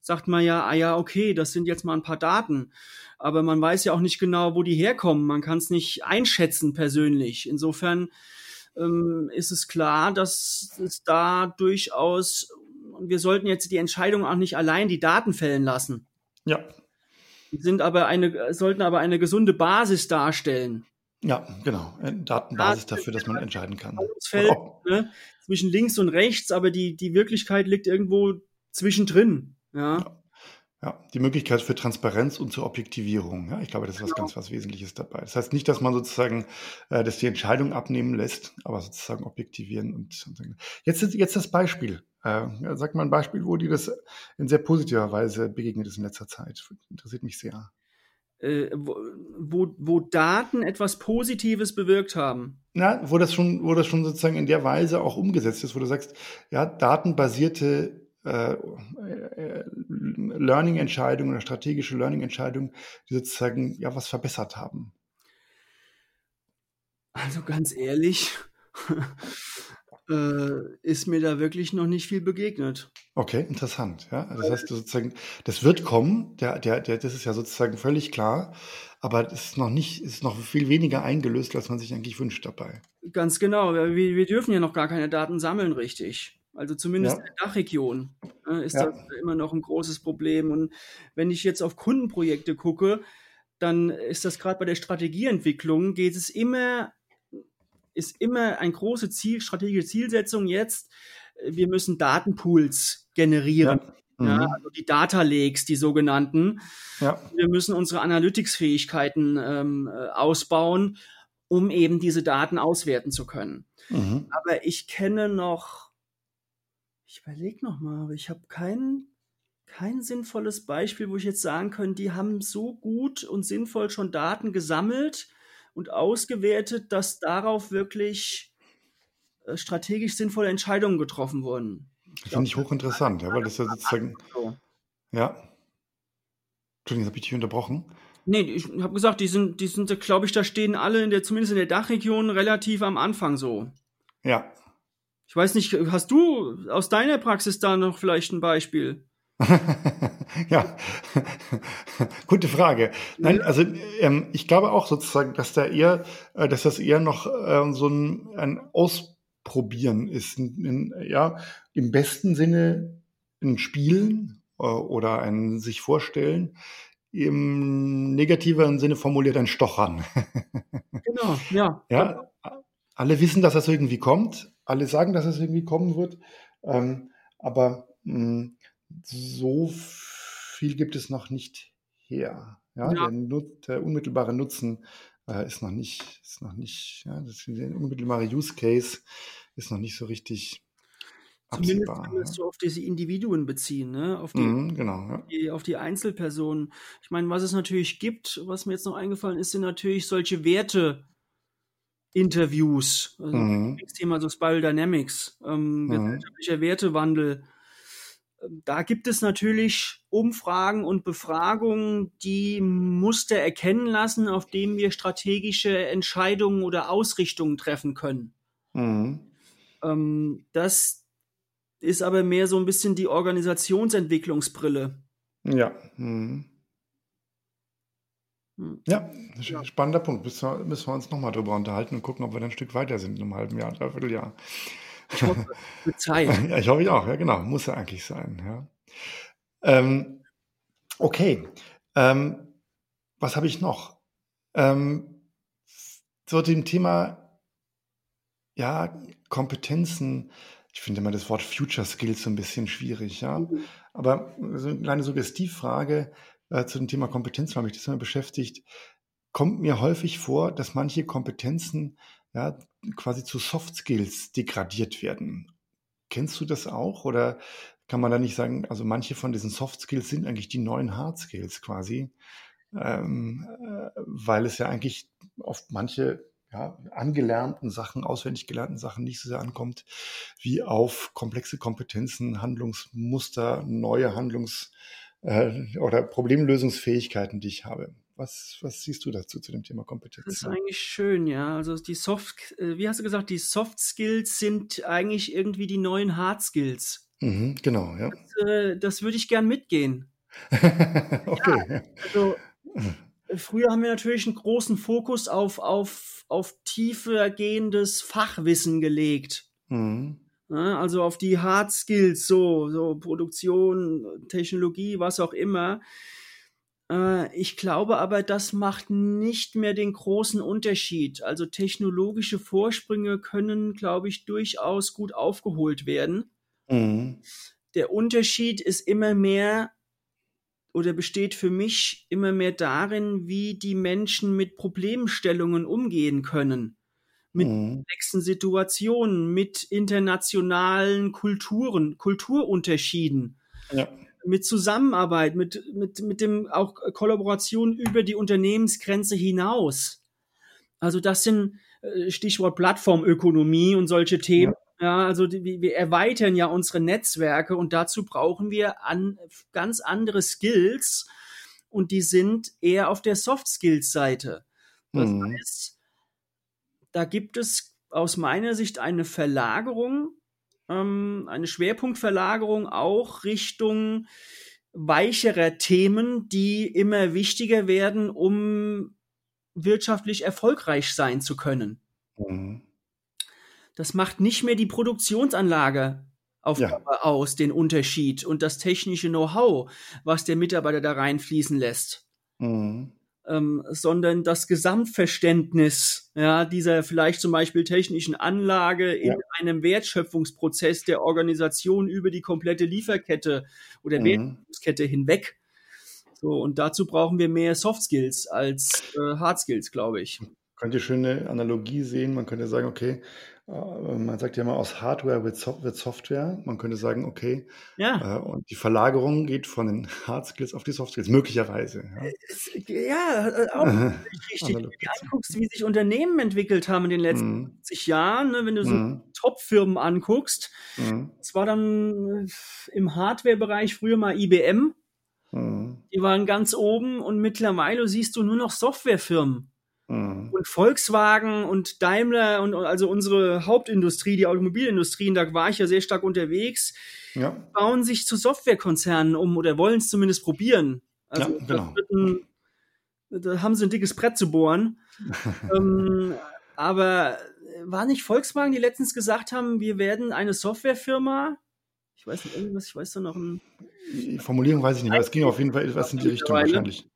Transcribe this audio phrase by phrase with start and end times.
[0.00, 2.72] sagt man ja, ah ja, okay, das sind jetzt mal ein paar Daten.
[3.18, 5.26] Aber man weiß ja auch nicht genau, wo die herkommen.
[5.26, 7.48] Man kann es nicht einschätzen persönlich.
[7.48, 8.08] Insofern
[8.76, 12.50] ähm, ist es klar, dass es da durchaus,
[12.92, 16.06] und wir sollten jetzt die Entscheidung auch nicht allein die Daten fällen lassen.
[16.44, 16.60] Ja
[17.52, 20.86] sind aber eine, sollten aber eine gesunde Basis darstellen.
[21.22, 21.98] Ja, genau.
[22.00, 23.98] Eine Datenbasis ja, dafür, dass man entscheiden kann.
[24.22, 24.52] Feld,
[24.88, 25.10] ne,
[25.44, 28.34] zwischen links und rechts, aber die, die Wirklichkeit liegt irgendwo
[28.70, 29.56] zwischendrin.
[29.72, 29.98] Ja.
[29.98, 30.17] ja.
[30.80, 33.50] Ja, die Möglichkeit für Transparenz und zur Objektivierung.
[33.50, 34.26] Ja, ich glaube, das ist was genau.
[34.26, 35.20] ganz was Wesentliches dabei.
[35.20, 36.44] Das heißt nicht, dass man sozusagen,
[36.90, 42.04] äh, dass die Entscheidung abnehmen lässt, aber sozusagen objektivieren und, und jetzt jetzt das Beispiel.
[42.22, 43.90] Äh, sag mal ein Beispiel, wo dir das
[44.36, 46.68] in sehr positiver Weise begegnet ist in letzter Zeit.
[46.90, 47.72] Interessiert mich sehr.
[48.38, 52.60] Äh, wo, wo Daten etwas Positives bewirkt haben.
[52.72, 55.80] Na, wo das schon, wo das schon sozusagen in der Weise auch umgesetzt ist, wo
[55.80, 56.14] du sagst,
[56.52, 58.07] ja, datenbasierte
[59.88, 62.72] Learning-Entscheidungen oder strategische Learning-Entscheidungen,
[63.08, 64.92] die sozusagen ja was verbessert haben?
[67.12, 68.30] Also ganz ehrlich,
[70.10, 72.90] äh, ist mir da wirklich noch nicht viel begegnet.
[73.14, 74.06] Okay, interessant.
[74.12, 75.12] Ja, das heißt sozusagen,
[75.44, 76.36] das wird kommen.
[76.36, 78.54] Der, der, der, das ist ja sozusagen völlig klar.
[79.00, 82.44] Aber es ist noch nicht, ist noch viel weniger eingelöst, als man sich eigentlich wünscht
[82.46, 82.80] dabei.
[83.12, 83.74] Ganz genau.
[83.74, 86.37] Wir, wir dürfen ja noch gar keine Daten sammeln, richtig.
[86.58, 87.20] Also zumindest ja.
[87.20, 88.10] in der Dachregion
[88.46, 88.86] ne, ist ja.
[88.86, 90.50] das immer noch ein großes Problem.
[90.50, 90.72] Und
[91.14, 93.00] wenn ich jetzt auf Kundenprojekte gucke,
[93.60, 96.92] dann ist das gerade bei der Strategieentwicklung, geht es immer,
[97.94, 100.90] ist immer ein großes Ziel, strategische Zielsetzung jetzt,
[101.46, 103.80] wir müssen Datenpools generieren.
[103.80, 103.94] Ja.
[104.18, 104.26] Mhm.
[104.26, 106.60] Ja, also die Data Lakes, die sogenannten.
[106.98, 107.20] Ja.
[107.36, 110.98] Wir müssen unsere Analytics-Fähigkeiten ähm, äh, ausbauen,
[111.46, 113.64] um eben diese Daten auswerten zu können.
[113.90, 114.26] Mhm.
[114.30, 115.87] Aber ich kenne noch
[117.08, 119.06] ich überlege nochmal, aber ich habe kein,
[119.64, 124.12] kein sinnvolles Beispiel, wo ich jetzt sagen könnte, die haben so gut und sinnvoll schon
[124.12, 125.28] Daten gesammelt
[125.72, 128.54] und ausgewertet, dass darauf wirklich
[129.46, 131.88] äh, strategisch sinnvolle Entscheidungen getroffen wurden.
[132.22, 134.14] Das finde ich hochinteressant, ja, weil das ja sozusagen.
[135.12, 135.48] Ja.
[136.80, 137.84] Entschuldigung, habe ich dich unterbrochen?
[138.26, 141.22] Nee, ich habe gesagt, die sind, die sind, glaube ich, da stehen alle in der,
[141.22, 143.70] zumindest in der Dachregion relativ am Anfang so.
[144.22, 144.52] Ja,
[145.28, 149.04] Ich weiß nicht, hast du aus deiner Praxis da noch vielleicht ein Beispiel?
[150.48, 150.76] ja,
[152.26, 152.92] gute Frage.
[153.18, 153.62] Nein, also
[154.00, 157.88] ähm, ich glaube auch sozusagen, dass da eher, äh, dass das eher noch äh, so
[157.88, 160.38] ein, ein Ausprobieren ist.
[160.38, 161.36] In, in, ja,
[161.74, 163.02] im besten Sinne
[163.42, 166.56] ein Spielen äh, oder ein sich vorstellen.
[167.12, 170.04] Im negativeren Sinne formuliert ein Stochern.
[171.04, 171.84] genau, ja.
[171.90, 172.28] Ja,
[172.98, 174.52] alle wissen, dass das irgendwie kommt.
[174.64, 176.18] Alle sagen, dass es irgendwie kommen wird.
[176.64, 178.58] Ähm, aber mh, hm,
[179.04, 182.58] so viel gibt es noch nicht her.
[182.74, 183.10] Ja, ja.
[183.10, 184.84] Der, der, unmittelbare Nutzen
[185.28, 188.98] äh, ist noch nicht, ist noch nicht, ja, das, der unmittelbare Use Case
[189.54, 190.64] ist noch nicht so richtig
[191.50, 192.04] Zumindest absehbar.
[192.04, 192.42] Zumindest ja.
[192.42, 194.18] so auf diese Individuen beziehen, ne?
[194.18, 195.26] auf, die, mhm, genau, ja.
[195.30, 196.72] die, auf die Einzelpersonen.
[197.02, 200.44] Ich meine, was es natürlich gibt, was mir jetzt noch eingefallen ist, sind natürlich solche
[200.44, 201.04] Werte.
[202.12, 203.78] Interviews, also mhm.
[203.78, 205.90] das Thema so Spiral Dynamics, ähm, mhm.
[205.90, 207.44] gesellschaftlicher Wertewandel,
[208.64, 215.86] da gibt es natürlich Umfragen und Befragungen, die Muster erkennen lassen, auf denen wir strategische
[215.86, 218.32] Entscheidungen oder Ausrichtungen treffen können.
[218.74, 219.20] Mhm.
[219.82, 221.04] Ähm, das
[221.80, 225.02] ist aber mehr so ein bisschen die Organisationsentwicklungsbrille.
[225.44, 225.72] Ja.
[225.96, 226.44] Mhm.
[228.58, 228.82] Hm.
[228.86, 229.08] Ja,
[229.40, 230.24] ja, spannender Punkt.
[230.24, 232.74] Müssen wir, müssen wir uns nochmal drüber unterhalten und gucken, ob wir dann ein Stück
[232.74, 234.34] weiter sind in einem halben Jahr, dreiviertel Jahr.
[235.12, 235.46] Ich hoffe,
[235.84, 236.28] mit Zeit.
[236.48, 237.38] ja, ich hoffe ich auch, ja, genau.
[237.40, 238.66] Muss ja eigentlich sein, ja.
[239.62, 240.24] Ähm,
[240.98, 241.48] okay.
[241.94, 242.48] Ähm,
[243.20, 243.96] was habe ich noch?
[244.54, 245.22] Ähm,
[246.28, 247.40] so dem Thema,
[248.56, 250.32] ja, Kompetenzen.
[250.72, 253.38] Ich finde immer das Wort Future Skills so ein bisschen schwierig, ja.
[253.38, 253.64] Mhm.
[253.92, 256.12] Aber so eine kleine Suggestivfrage
[256.50, 258.64] äh, zu dem Thema Kompetenzen, habe ich das immer beschäftigt.
[259.32, 261.98] Kommt mir häufig vor, dass manche Kompetenzen
[262.32, 262.58] ja,
[262.96, 265.52] quasi zu Soft Skills degradiert werden.
[266.10, 267.38] Kennst du das auch oder
[267.86, 270.96] kann man da nicht sagen, also manche von diesen Soft Skills sind eigentlich die neuen
[270.96, 272.10] Hard Skills quasi,
[272.74, 275.08] ähm, äh, weil es ja eigentlich
[275.40, 279.84] auf manche ja, angelernten Sachen, auswendig gelernten Sachen nicht so sehr ankommt,
[280.40, 284.70] wie auf komplexe Kompetenzen, Handlungsmuster, neue Handlungs-
[285.22, 287.94] äh, oder Problemlösungsfähigkeiten, die ich habe.
[288.16, 290.24] Was, was siehst du dazu zu dem Thema Kompetenz?
[290.24, 291.56] Das ist eigentlich schön, ja.
[291.56, 295.78] Also die Soft, äh, wie hast du gesagt, die Soft Skills sind eigentlich irgendwie die
[295.78, 297.08] neuen Hard Skills.
[297.20, 298.10] Mhm, genau, ja.
[298.10, 300.10] Das, äh, das würde ich gern mitgehen.
[301.26, 301.64] okay.
[301.68, 302.36] Ja, also
[303.36, 309.48] früher haben wir natürlich einen großen Fokus auf, auf, auf tiefer gehendes Fachwissen gelegt.
[309.68, 310.27] Mhm.
[310.54, 315.80] Also auf die Hard Skills, so, so Produktion, Technologie, was auch immer.
[316.90, 321.22] Äh, ich glaube aber, das macht nicht mehr den großen Unterschied.
[321.22, 326.30] Also technologische Vorsprünge können, glaube ich, durchaus gut aufgeholt werden.
[326.68, 327.20] Mhm.
[327.74, 329.70] Der Unterschied ist immer mehr
[330.72, 336.77] oder besteht für mich immer mehr darin, wie die Menschen mit Problemstellungen umgehen können.
[337.38, 337.68] Mit mhm.
[337.76, 343.38] komplexen Situationen, mit internationalen Kulturen, Kulturunterschieden.
[343.72, 343.88] Ja
[344.24, 350.02] mit Zusammenarbeit, mit, mit, mit dem auch Kollaboration über die Unternehmensgrenze hinaus.
[350.80, 354.54] Also das sind äh, Stichwort Plattformökonomie und solche Themen.
[354.80, 359.18] Ja, ja also die, wir erweitern ja unsere Netzwerke und dazu brauchen wir an,
[359.52, 361.08] ganz andere Skills
[361.70, 364.44] und die sind eher auf der Soft Skills Seite.
[364.92, 365.32] Das mhm.
[365.32, 365.77] heißt,
[366.98, 370.18] da gibt es aus meiner Sicht eine Verlagerung
[370.68, 374.08] ähm, eine Schwerpunktverlagerung auch Richtung
[374.72, 378.96] weicherer Themen, die immer wichtiger werden, um
[379.54, 381.80] wirtschaftlich erfolgreich sein zu können.
[382.16, 382.62] Mhm.
[383.76, 386.04] Das macht nicht mehr die Produktionsanlage
[386.42, 386.82] auf ja.
[386.84, 389.70] aus, den Unterschied und das technische Know-how,
[390.02, 392.08] was der Mitarbeiter da reinfließen lässt.
[392.38, 392.97] Mhm
[393.28, 399.18] ähm, sondern das Gesamtverständnis ja, dieser vielleicht zum Beispiel technischen Anlage in ja.
[399.38, 403.44] einem Wertschöpfungsprozess der Organisation über die komplette Lieferkette
[403.82, 404.04] oder mhm.
[404.04, 405.36] Wertschöpfungskette hinweg.
[406.20, 410.20] So, und dazu brauchen wir mehr Soft Skills als äh, Hard Skills, glaube ich.
[410.20, 412.14] Man könnte schöne Analogie sehen.
[412.14, 413.02] Man könnte sagen, okay,
[413.48, 416.38] man sagt ja immer, aus Hardware wird, Software.
[416.44, 417.46] Man könnte sagen, okay,
[417.78, 418.16] ja.
[418.16, 421.84] Äh, und die Verlagerung geht von den Hard Skills auf die Soft Skills, möglicherweise.
[422.66, 423.66] Ja, ja äh, auch
[424.32, 424.54] richtig.
[424.54, 427.46] Wenn du dir anguckst, wie sich Unternehmen entwickelt haben in den letzten mhm.
[427.56, 429.02] 50 Jahren, ne, wenn du so mhm.
[429.14, 431.12] Top-Firmen anguckst, mhm.
[431.18, 432.28] es war dann
[432.72, 434.74] im Hardware-Bereich früher mal IBM.
[435.30, 435.84] Mhm.
[435.94, 439.50] Die waren ganz oben und mittlerweile siehst du nur noch Softwarefirmen.
[439.88, 440.28] Mhm.
[440.32, 445.80] Und Volkswagen und Daimler und also unsere Hauptindustrie, die Automobilindustrie, da war ich ja sehr
[445.80, 446.74] stark unterwegs,
[447.14, 447.30] ja.
[447.54, 450.82] bauen sich zu Softwarekonzernen um oder wollen es zumindest probieren.
[451.08, 451.74] Also ja, genau.
[451.90, 452.20] ein,
[453.08, 454.78] da haben sie ein dickes Brett zu bohren.
[455.56, 456.14] ähm,
[456.54, 457.18] aber
[457.64, 461.38] war nicht Volkswagen, die letztens gesagt haben, wir werden eine Softwarefirma?
[461.96, 463.40] Ich weiß nicht, irgendwas, ich weiß da noch ein.
[463.92, 466.36] Die Formulierung weiß ich nicht, aber es ging auf jeden Fall etwas in die Richtung
[466.36, 466.86] wahrscheinlich.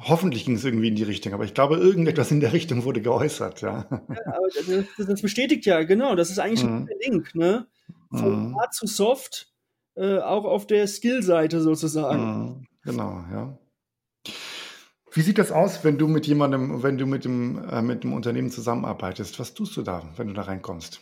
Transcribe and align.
Hoffentlich 0.00 0.44
ging 0.44 0.54
es 0.54 0.64
irgendwie 0.64 0.88
in 0.88 0.94
die 0.94 1.02
Richtung, 1.02 1.32
aber 1.34 1.44
ich 1.44 1.54
glaube, 1.54 1.76
irgendetwas 1.76 2.30
in 2.30 2.38
der 2.38 2.52
Richtung 2.52 2.84
wurde 2.84 3.02
geäußert, 3.02 3.62
ja. 3.62 3.86
ja 3.90 4.02
aber 4.26 4.48
das, 4.96 5.06
das, 5.06 5.22
bestätigt 5.22 5.66
ja, 5.66 5.82
genau, 5.82 6.14
das 6.14 6.30
ist 6.30 6.38
eigentlich 6.38 6.62
mhm. 6.62 6.88
ein 6.88 6.98
Link, 7.04 7.34
ne? 7.34 7.66
Von 8.10 8.50
mhm. 8.50 8.56
hart 8.56 8.74
zu 8.74 8.86
soft, 8.86 9.52
äh, 9.96 10.18
auch 10.18 10.44
auf 10.44 10.66
der 10.66 10.86
Skill-Seite 10.86 11.60
sozusagen. 11.60 12.22
Mhm. 12.22 12.66
Genau, 12.84 13.24
ja. 13.32 13.58
Wie 15.12 15.22
sieht 15.22 15.38
das 15.38 15.50
aus, 15.50 15.82
wenn 15.82 15.98
du 15.98 16.06
mit 16.06 16.26
jemandem, 16.26 16.82
wenn 16.82 16.96
du 16.96 17.06
mit 17.06 17.24
dem, 17.24 17.58
äh, 17.68 17.82
mit 17.82 18.04
dem 18.04 18.12
Unternehmen 18.12 18.50
zusammenarbeitest? 18.50 19.40
Was 19.40 19.54
tust 19.54 19.76
du 19.76 19.82
da, 19.82 20.08
wenn 20.16 20.28
du 20.28 20.34
da 20.34 20.42
reinkommst? 20.42 21.00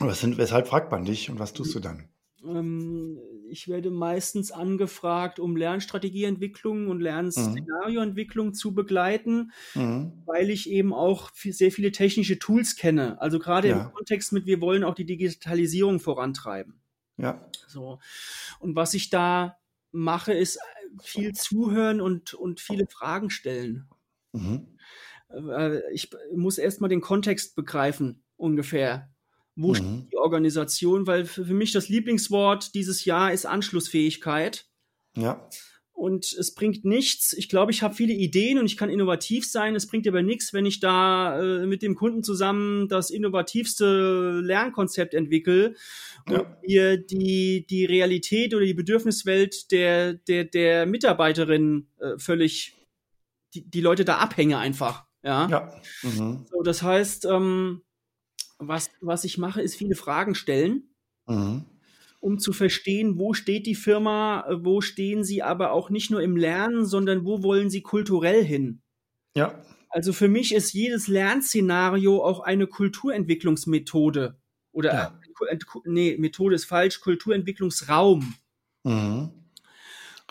Was 0.00 0.20
sind, 0.20 0.38
weshalb 0.38 0.66
fragt 0.66 0.90
man 0.90 1.04
dich 1.04 1.30
und 1.30 1.38
was 1.38 1.52
tust 1.52 1.74
du 1.74 1.80
dann? 1.80 2.08
Ähm, 2.44 3.18
ich 3.48 3.68
werde 3.68 3.90
meistens 3.90 4.52
angefragt, 4.52 5.38
um 5.38 5.56
Lernstrategieentwicklung 5.56 6.88
und 6.88 7.00
Lernszenarioentwicklung 7.00 8.48
mhm. 8.48 8.54
zu 8.54 8.74
begleiten, 8.74 9.52
mhm. 9.74 10.12
weil 10.24 10.50
ich 10.50 10.70
eben 10.70 10.92
auch 10.92 11.30
sehr 11.34 11.72
viele 11.72 11.92
technische 11.92 12.38
Tools 12.38 12.76
kenne. 12.76 13.20
Also 13.20 13.38
gerade 13.38 13.68
ja. 13.68 13.82
im 13.82 13.92
Kontext 13.92 14.32
mit, 14.32 14.46
wir 14.46 14.60
wollen 14.60 14.84
auch 14.84 14.94
die 14.94 15.06
Digitalisierung 15.06 16.00
vorantreiben. 16.00 16.80
Ja. 17.16 17.48
So. 17.66 17.98
Und 18.58 18.76
was 18.76 18.94
ich 18.94 19.10
da 19.10 19.58
mache, 19.92 20.32
ist 20.32 20.58
viel 21.02 21.32
zuhören 21.32 22.00
und, 22.00 22.34
und 22.34 22.60
viele 22.60 22.86
Fragen 22.86 23.30
stellen. 23.30 23.88
Mhm. 24.32 24.76
Äh, 25.30 25.92
ich 25.92 26.10
muss 26.34 26.58
erstmal 26.58 26.90
den 26.90 27.00
Kontext 27.00 27.56
begreifen, 27.56 28.22
ungefähr. 28.36 29.10
Wo 29.56 29.70
mhm. 29.70 29.74
steht 29.74 30.12
die 30.12 30.18
Organisation? 30.18 31.06
Weil 31.06 31.24
für, 31.24 31.44
für 31.46 31.54
mich 31.54 31.72
das 31.72 31.88
Lieblingswort 31.88 32.74
dieses 32.74 33.04
Jahr 33.04 33.32
ist 33.32 33.46
Anschlussfähigkeit. 33.46 34.66
Ja. 35.16 35.48
Und 35.96 36.30
es 36.34 36.54
bringt 36.54 36.84
nichts. 36.84 37.32
Ich 37.32 37.48
glaube, 37.48 37.72
ich 37.72 37.82
habe 37.82 37.94
viele 37.94 38.12
Ideen 38.12 38.58
und 38.58 38.66
ich 38.66 38.76
kann 38.76 38.90
innovativ 38.90 39.50
sein. 39.50 39.74
Es 39.74 39.86
bringt 39.86 40.06
aber 40.06 40.20
nichts, 40.20 40.52
wenn 40.52 40.66
ich 40.66 40.78
da 40.78 41.40
äh, 41.40 41.66
mit 41.66 41.80
dem 41.80 41.94
Kunden 41.94 42.22
zusammen 42.22 42.86
das 42.88 43.08
innovativste 43.08 44.42
Lernkonzept 44.44 45.14
entwickle 45.14 45.74
ja. 46.28 46.40
und 46.40 46.46
wir 46.60 46.98
die, 46.98 47.66
die 47.66 47.86
Realität 47.86 48.54
oder 48.54 48.66
die 48.66 48.74
Bedürfniswelt 48.74 49.72
der, 49.72 50.12
der, 50.12 50.44
der 50.44 50.84
Mitarbeiterin 50.84 51.88
äh, 51.98 52.18
völlig, 52.18 52.76
die, 53.54 53.64
die 53.64 53.80
Leute 53.80 54.04
da 54.04 54.18
abhänge 54.18 54.58
einfach. 54.58 55.06
Ja. 55.22 55.48
ja. 55.48 55.80
Mhm. 56.02 56.44
So, 56.50 56.62
das 56.62 56.82
heißt, 56.82 57.24
ähm, 57.24 57.80
was, 58.58 58.90
was 59.00 59.24
ich 59.24 59.38
mache, 59.38 59.62
ist 59.62 59.76
viele 59.76 59.94
Fragen 59.94 60.34
stellen. 60.34 60.90
Mhm 61.26 61.64
um 62.26 62.40
zu 62.40 62.52
verstehen, 62.52 63.18
wo 63.18 63.34
steht 63.34 63.66
die 63.66 63.76
Firma, 63.76 64.44
wo 64.50 64.80
stehen 64.80 65.22
sie 65.22 65.44
aber 65.44 65.70
auch 65.70 65.90
nicht 65.90 66.10
nur 66.10 66.22
im 66.22 66.36
Lernen, 66.36 66.84
sondern 66.84 67.24
wo 67.24 67.44
wollen 67.44 67.70
sie 67.70 67.82
kulturell 67.82 68.44
hin. 68.44 68.82
Ja. 69.36 69.62
Also 69.90 70.12
für 70.12 70.26
mich 70.26 70.52
ist 70.52 70.72
jedes 70.72 71.06
Lernszenario 71.06 72.24
auch 72.24 72.40
eine 72.40 72.66
Kulturentwicklungsmethode. 72.66 74.40
Oder, 74.72 74.92
ja. 74.92 75.20
nee, 75.84 76.16
Methode 76.18 76.54
ist 76.54 76.64
falsch, 76.64 77.00
Kulturentwicklungsraum. 77.00 78.34
Mhm. 78.82 79.30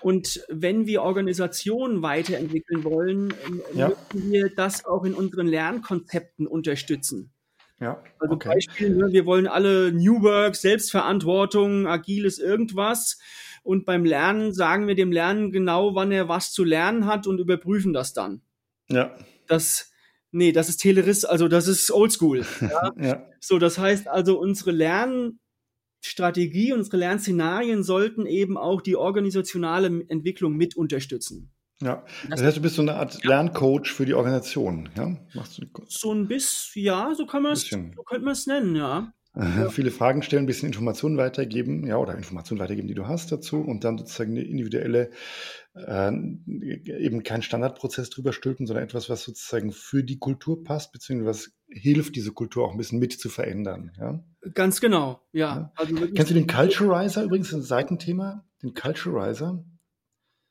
Und 0.02 0.46
wenn 0.50 0.88
wir 0.88 1.02
Organisationen 1.02 2.02
weiterentwickeln 2.02 2.84
wollen, 2.84 3.34
ja. 3.74 3.88
müssen 3.88 4.32
wir 4.32 4.50
das 4.54 4.86
auch 4.86 5.06
in 5.06 5.14
unseren 5.14 5.48
Lernkonzepten 5.48 6.46
unterstützen. 6.46 7.32
Ja, 7.80 8.02
also 8.20 8.36
okay. 8.36 8.54
Beispiel, 8.54 8.96
ne, 8.96 9.08
wir 9.12 9.26
wollen 9.26 9.48
alle 9.48 9.92
New 9.92 10.22
Work, 10.22 10.56
Selbstverantwortung, 10.56 11.88
agiles 11.88 12.40
irgendwas. 12.40 13.20
Und 13.64 13.86
beim 13.86 14.06
Lernen 14.06 14.54
sagen 14.54 14.88
wir 14.88 14.96
dem 14.96 15.12
Lernen 15.12 15.52
genau, 15.52 15.96
wann 15.96 16.12
er 16.12 16.30
was 16.30 16.54
zu 16.54 16.64
lernen 16.64 17.06
hat 17.06 17.28
und 17.28 17.40
überprüfen 17.40 17.94
das 17.94 18.14
dann. 18.14 18.42
Ja. 18.90 19.16
Das, 19.48 19.92
nee, 20.32 20.52
das 20.52 20.70
ist 20.70 20.78
Teleriss, 20.78 21.26
also 21.26 21.48
das 21.48 21.68
ist 21.68 21.92
Oldschool. 21.92 22.46
Ja? 22.62 22.92
ja. 22.98 23.28
So, 23.40 23.60
das 23.60 23.78
heißt 23.78 24.08
also, 24.08 24.40
unsere 24.40 24.72
Lernstrategie, 24.72 26.74
unsere 26.74 26.98
Lernszenarien 26.98 27.84
sollten 27.84 28.26
eben 28.26 28.58
auch 28.58 28.82
die 28.82 28.96
organisationale 28.96 29.88
Entwicklung 30.08 30.56
mit 30.56 30.78
unterstützen. 30.78 31.52
Ja, 31.82 32.06
das 32.30 32.42
heißt, 32.42 32.58
du 32.58 32.62
bist 32.62 32.76
so 32.76 32.82
eine 32.82 32.96
Art 32.96 33.24
Lerncoach 33.26 33.92
für 33.92 34.06
die 34.06 34.14
Organisation, 34.14 34.90
ja? 34.96 35.18
Machst 35.34 35.58
du 35.58 35.66
so 35.88 36.14
ein 36.14 36.28
bisschen, 36.28 36.84
ja, 36.84 37.14
so 37.16 37.26
kann 37.26 37.44
man 37.44 37.52
es, 37.52 37.68
so 37.68 38.04
könnte 38.04 38.24
man 38.24 38.32
es 38.32 38.48
nennen, 38.48 38.78
ja. 38.78 39.12
ja. 39.36 39.70
Viele 39.70 39.92
Fragen 39.92 40.22
stellen, 40.22 40.44
ein 40.44 40.48
bisschen 40.48 40.68
Informationen 40.68 41.18
weitergeben, 41.18 41.86
ja, 41.86 41.98
oder 41.98 42.16
Informationen 42.16 42.62
weitergeben, 42.62 42.88
die 42.88 42.94
du 42.94 43.08
hast 43.08 43.30
dazu 43.34 43.58
und 43.58 43.84
dann 43.84 43.98
sozusagen 43.98 44.32
eine 44.32 44.44
individuelle, 44.44 45.10
äh, 45.74 46.12
eben 46.98 47.24
kein 47.24 47.42
Standardprozess 47.42 48.10
drüber 48.10 48.32
stülpen, 48.32 48.68
sondern 48.68 48.86
etwas, 48.86 49.10
was 49.10 49.24
sozusagen 49.24 49.74
für 49.74 50.02
die 50.02 50.18
Kultur 50.18 50.64
passt, 50.64 50.94
beziehungsweise 50.94 51.28
was 51.28 51.52
hilft, 51.68 52.16
diese 52.16 52.32
Kultur 52.32 52.66
auch 52.66 52.72
ein 52.72 52.78
bisschen 52.78 53.00
mit 53.00 53.20
zu 53.20 53.28
verändern, 53.28 53.92
ja. 54.00 54.24
Ganz 54.54 54.80
genau, 54.80 55.28
ja. 55.34 55.56
ja. 55.56 55.72
Also 55.76 55.94
Kennst 55.94 56.30
du 56.30 56.36
den 56.36 56.48
Culturizer 56.48 57.24
übrigens, 57.24 57.54
ein 57.54 57.64
Seitenthema? 57.64 58.46
Den 58.64 58.74
Culturizer? 58.74 59.66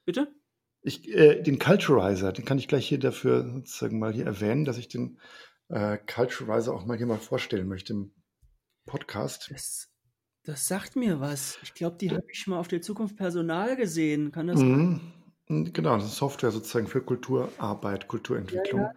Bitte? 0.05 0.29
Ich, 0.87 1.09
äh, 1.09 1.41
den 1.43 1.59
Culturizer, 1.59 2.33
den 2.33 2.45
kann 2.45 2.59
ich 2.59 2.69
gleich 2.69 2.87
hier 2.87 2.99
dafür 2.99 3.43
sozusagen 3.43 3.99
mal 3.99 4.13
hier 4.13 4.27
erwähnen, 4.27 4.67
dass 4.67 4.77
ich 4.77 4.87
den 4.87 5.19
äh, 5.71 5.97
Culturizer 5.97 6.75
auch 6.75 6.85
mal 6.85 6.99
hier 6.99 7.07
mal 7.07 7.19
vorstellen 7.19 7.67
möchte 7.67 7.95
im 7.95 8.13
Podcast. 8.85 9.51
Das, 9.51 9.89
das 10.45 10.69
sagt 10.69 10.95
mir 10.95 11.21
was. 11.21 11.59
Ich 11.63 11.73
glaube, 11.73 11.97
die 11.97 12.11
habe 12.11 12.27
ich 12.31 12.47
mal 12.47 12.59
auf 12.59 12.69
der 12.69 12.83
Zukunft 12.83 13.17
Personal 13.17 13.77
gesehen. 13.77 14.31
Kann 14.31 14.47
das 14.47 14.61
mhm. 14.61 15.01
Genau, 15.49 15.97
das 15.97 16.07
ist 16.07 16.17
Software 16.17 16.51
sozusagen 16.51 16.87
für 16.87 17.03
Kulturarbeit, 17.03 18.07
Kulturentwicklung. 18.07 18.83
Ja, 18.83 18.87
ja. 18.89 18.95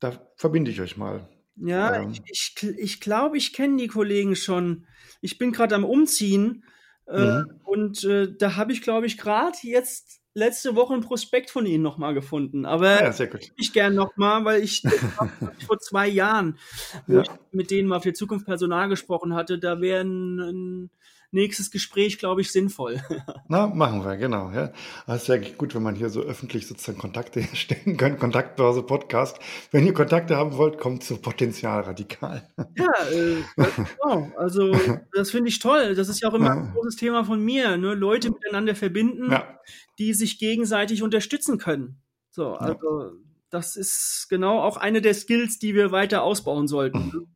Da 0.00 0.32
verbinde 0.34 0.72
ich 0.72 0.80
euch 0.80 0.96
mal. 0.96 1.28
Ja, 1.56 2.02
ähm. 2.02 2.10
ich, 2.10 2.22
ich, 2.26 2.78
ich 2.78 3.00
glaube, 3.00 3.36
ich 3.36 3.52
kenne 3.52 3.76
die 3.76 3.88
Kollegen 3.88 4.34
schon. 4.34 4.86
Ich 5.20 5.38
bin 5.38 5.52
gerade 5.52 5.76
am 5.76 5.84
Umziehen 5.84 6.64
äh, 7.06 7.42
mhm. 7.42 7.60
und 7.64 8.02
äh, 8.04 8.34
da 8.36 8.56
habe 8.56 8.72
ich, 8.72 8.82
glaube 8.82 9.06
ich, 9.06 9.18
gerade 9.18 9.56
jetzt 9.62 10.21
letzte 10.34 10.74
Woche 10.74 10.94
ein 10.94 11.00
Prospekt 11.02 11.50
von 11.50 11.66
Ihnen 11.66 11.82
nochmal 11.82 12.14
gefunden. 12.14 12.64
Aber 12.64 13.02
ja, 13.02 13.12
sehr 13.12 13.26
gut. 13.26 13.52
ich 13.56 13.72
gern 13.72 13.94
nochmal, 13.94 14.44
weil 14.44 14.62
ich 14.62 14.82
vor 15.66 15.78
zwei 15.78 16.08
Jahren, 16.08 16.58
wo 17.06 17.16
ja. 17.16 17.22
ich 17.22 17.30
mit 17.50 17.70
denen 17.70 17.88
mal 17.88 18.00
für 18.00 18.12
Zukunft 18.12 18.46
Personal 18.46 18.88
gesprochen 18.88 19.34
hatte, 19.34 19.58
da 19.58 19.80
wäre 19.80 20.02
ein, 20.02 20.38
ein 20.38 20.90
nächstes 21.32 21.70
Gespräch, 21.70 22.18
glaube 22.18 22.42
ich, 22.42 22.52
sinnvoll. 22.52 23.02
Na, 23.48 23.66
machen 23.66 24.04
wir, 24.04 24.16
genau. 24.16 24.50
Ja. 24.50 24.72
Das 25.06 25.22
ist 25.22 25.28
ja 25.28 25.36
gut, 25.56 25.74
wenn 25.74 25.82
man 25.82 25.94
hier 25.94 26.10
so 26.10 26.20
öffentlich 26.20 26.66
sozusagen 26.66 26.98
Kontakte 26.98 27.40
herstellen 27.42 27.96
kann. 27.96 28.18
Kontaktbörse 28.18 28.82
Podcast. 28.82 29.38
Wenn 29.70 29.86
ihr 29.86 29.94
Kontakte 29.94 30.36
haben 30.36 30.56
wollt, 30.56 30.78
kommt 30.78 31.02
zu 31.02 31.16
Potenzial 31.16 31.82
radikal. 31.82 32.48
Ja, 32.76 32.92
äh, 33.10 33.42
genau. 33.56 34.32
Also, 34.36 34.74
das 35.12 35.30
finde 35.30 35.50
ich 35.50 35.58
toll. 35.58 35.94
Das 35.94 36.08
ist 36.08 36.20
ja 36.20 36.28
auch 36.28 36.34
immer 36.34 36.46
ja. 36.46 36.52
ein 36.54 36.72
großes 36.72 36.96
Thema 36.96 37.24
von 37.24 37.42
mir. 37.42 37.76
Ne? 37.76 37.94
Leute 37.94 38.30
miteinander 38.30 38.74
verbinden, 38.74 39.30
ja. 39.30 39.58
die 39.98 40.14
sich 40.14 40.38
gegenseitig 40.38 41.02
unterstützen 41.02 41.58
können. 41.58 42.00
So, 42.30 42.54
also, 42.54 43.12
das 43.50 43.76
ist 43.76 44.26
genau 44.30 44.60
auch 44.60 44.78
eine 44.78 45.02
der 45.02 45.14
Skills, 45.14 45.58
die 45.58 45.74
wir 45.74 45.92
weiter 45.92 46.22
ausbauen 46.22 46.66
sollten. 46.66 47.28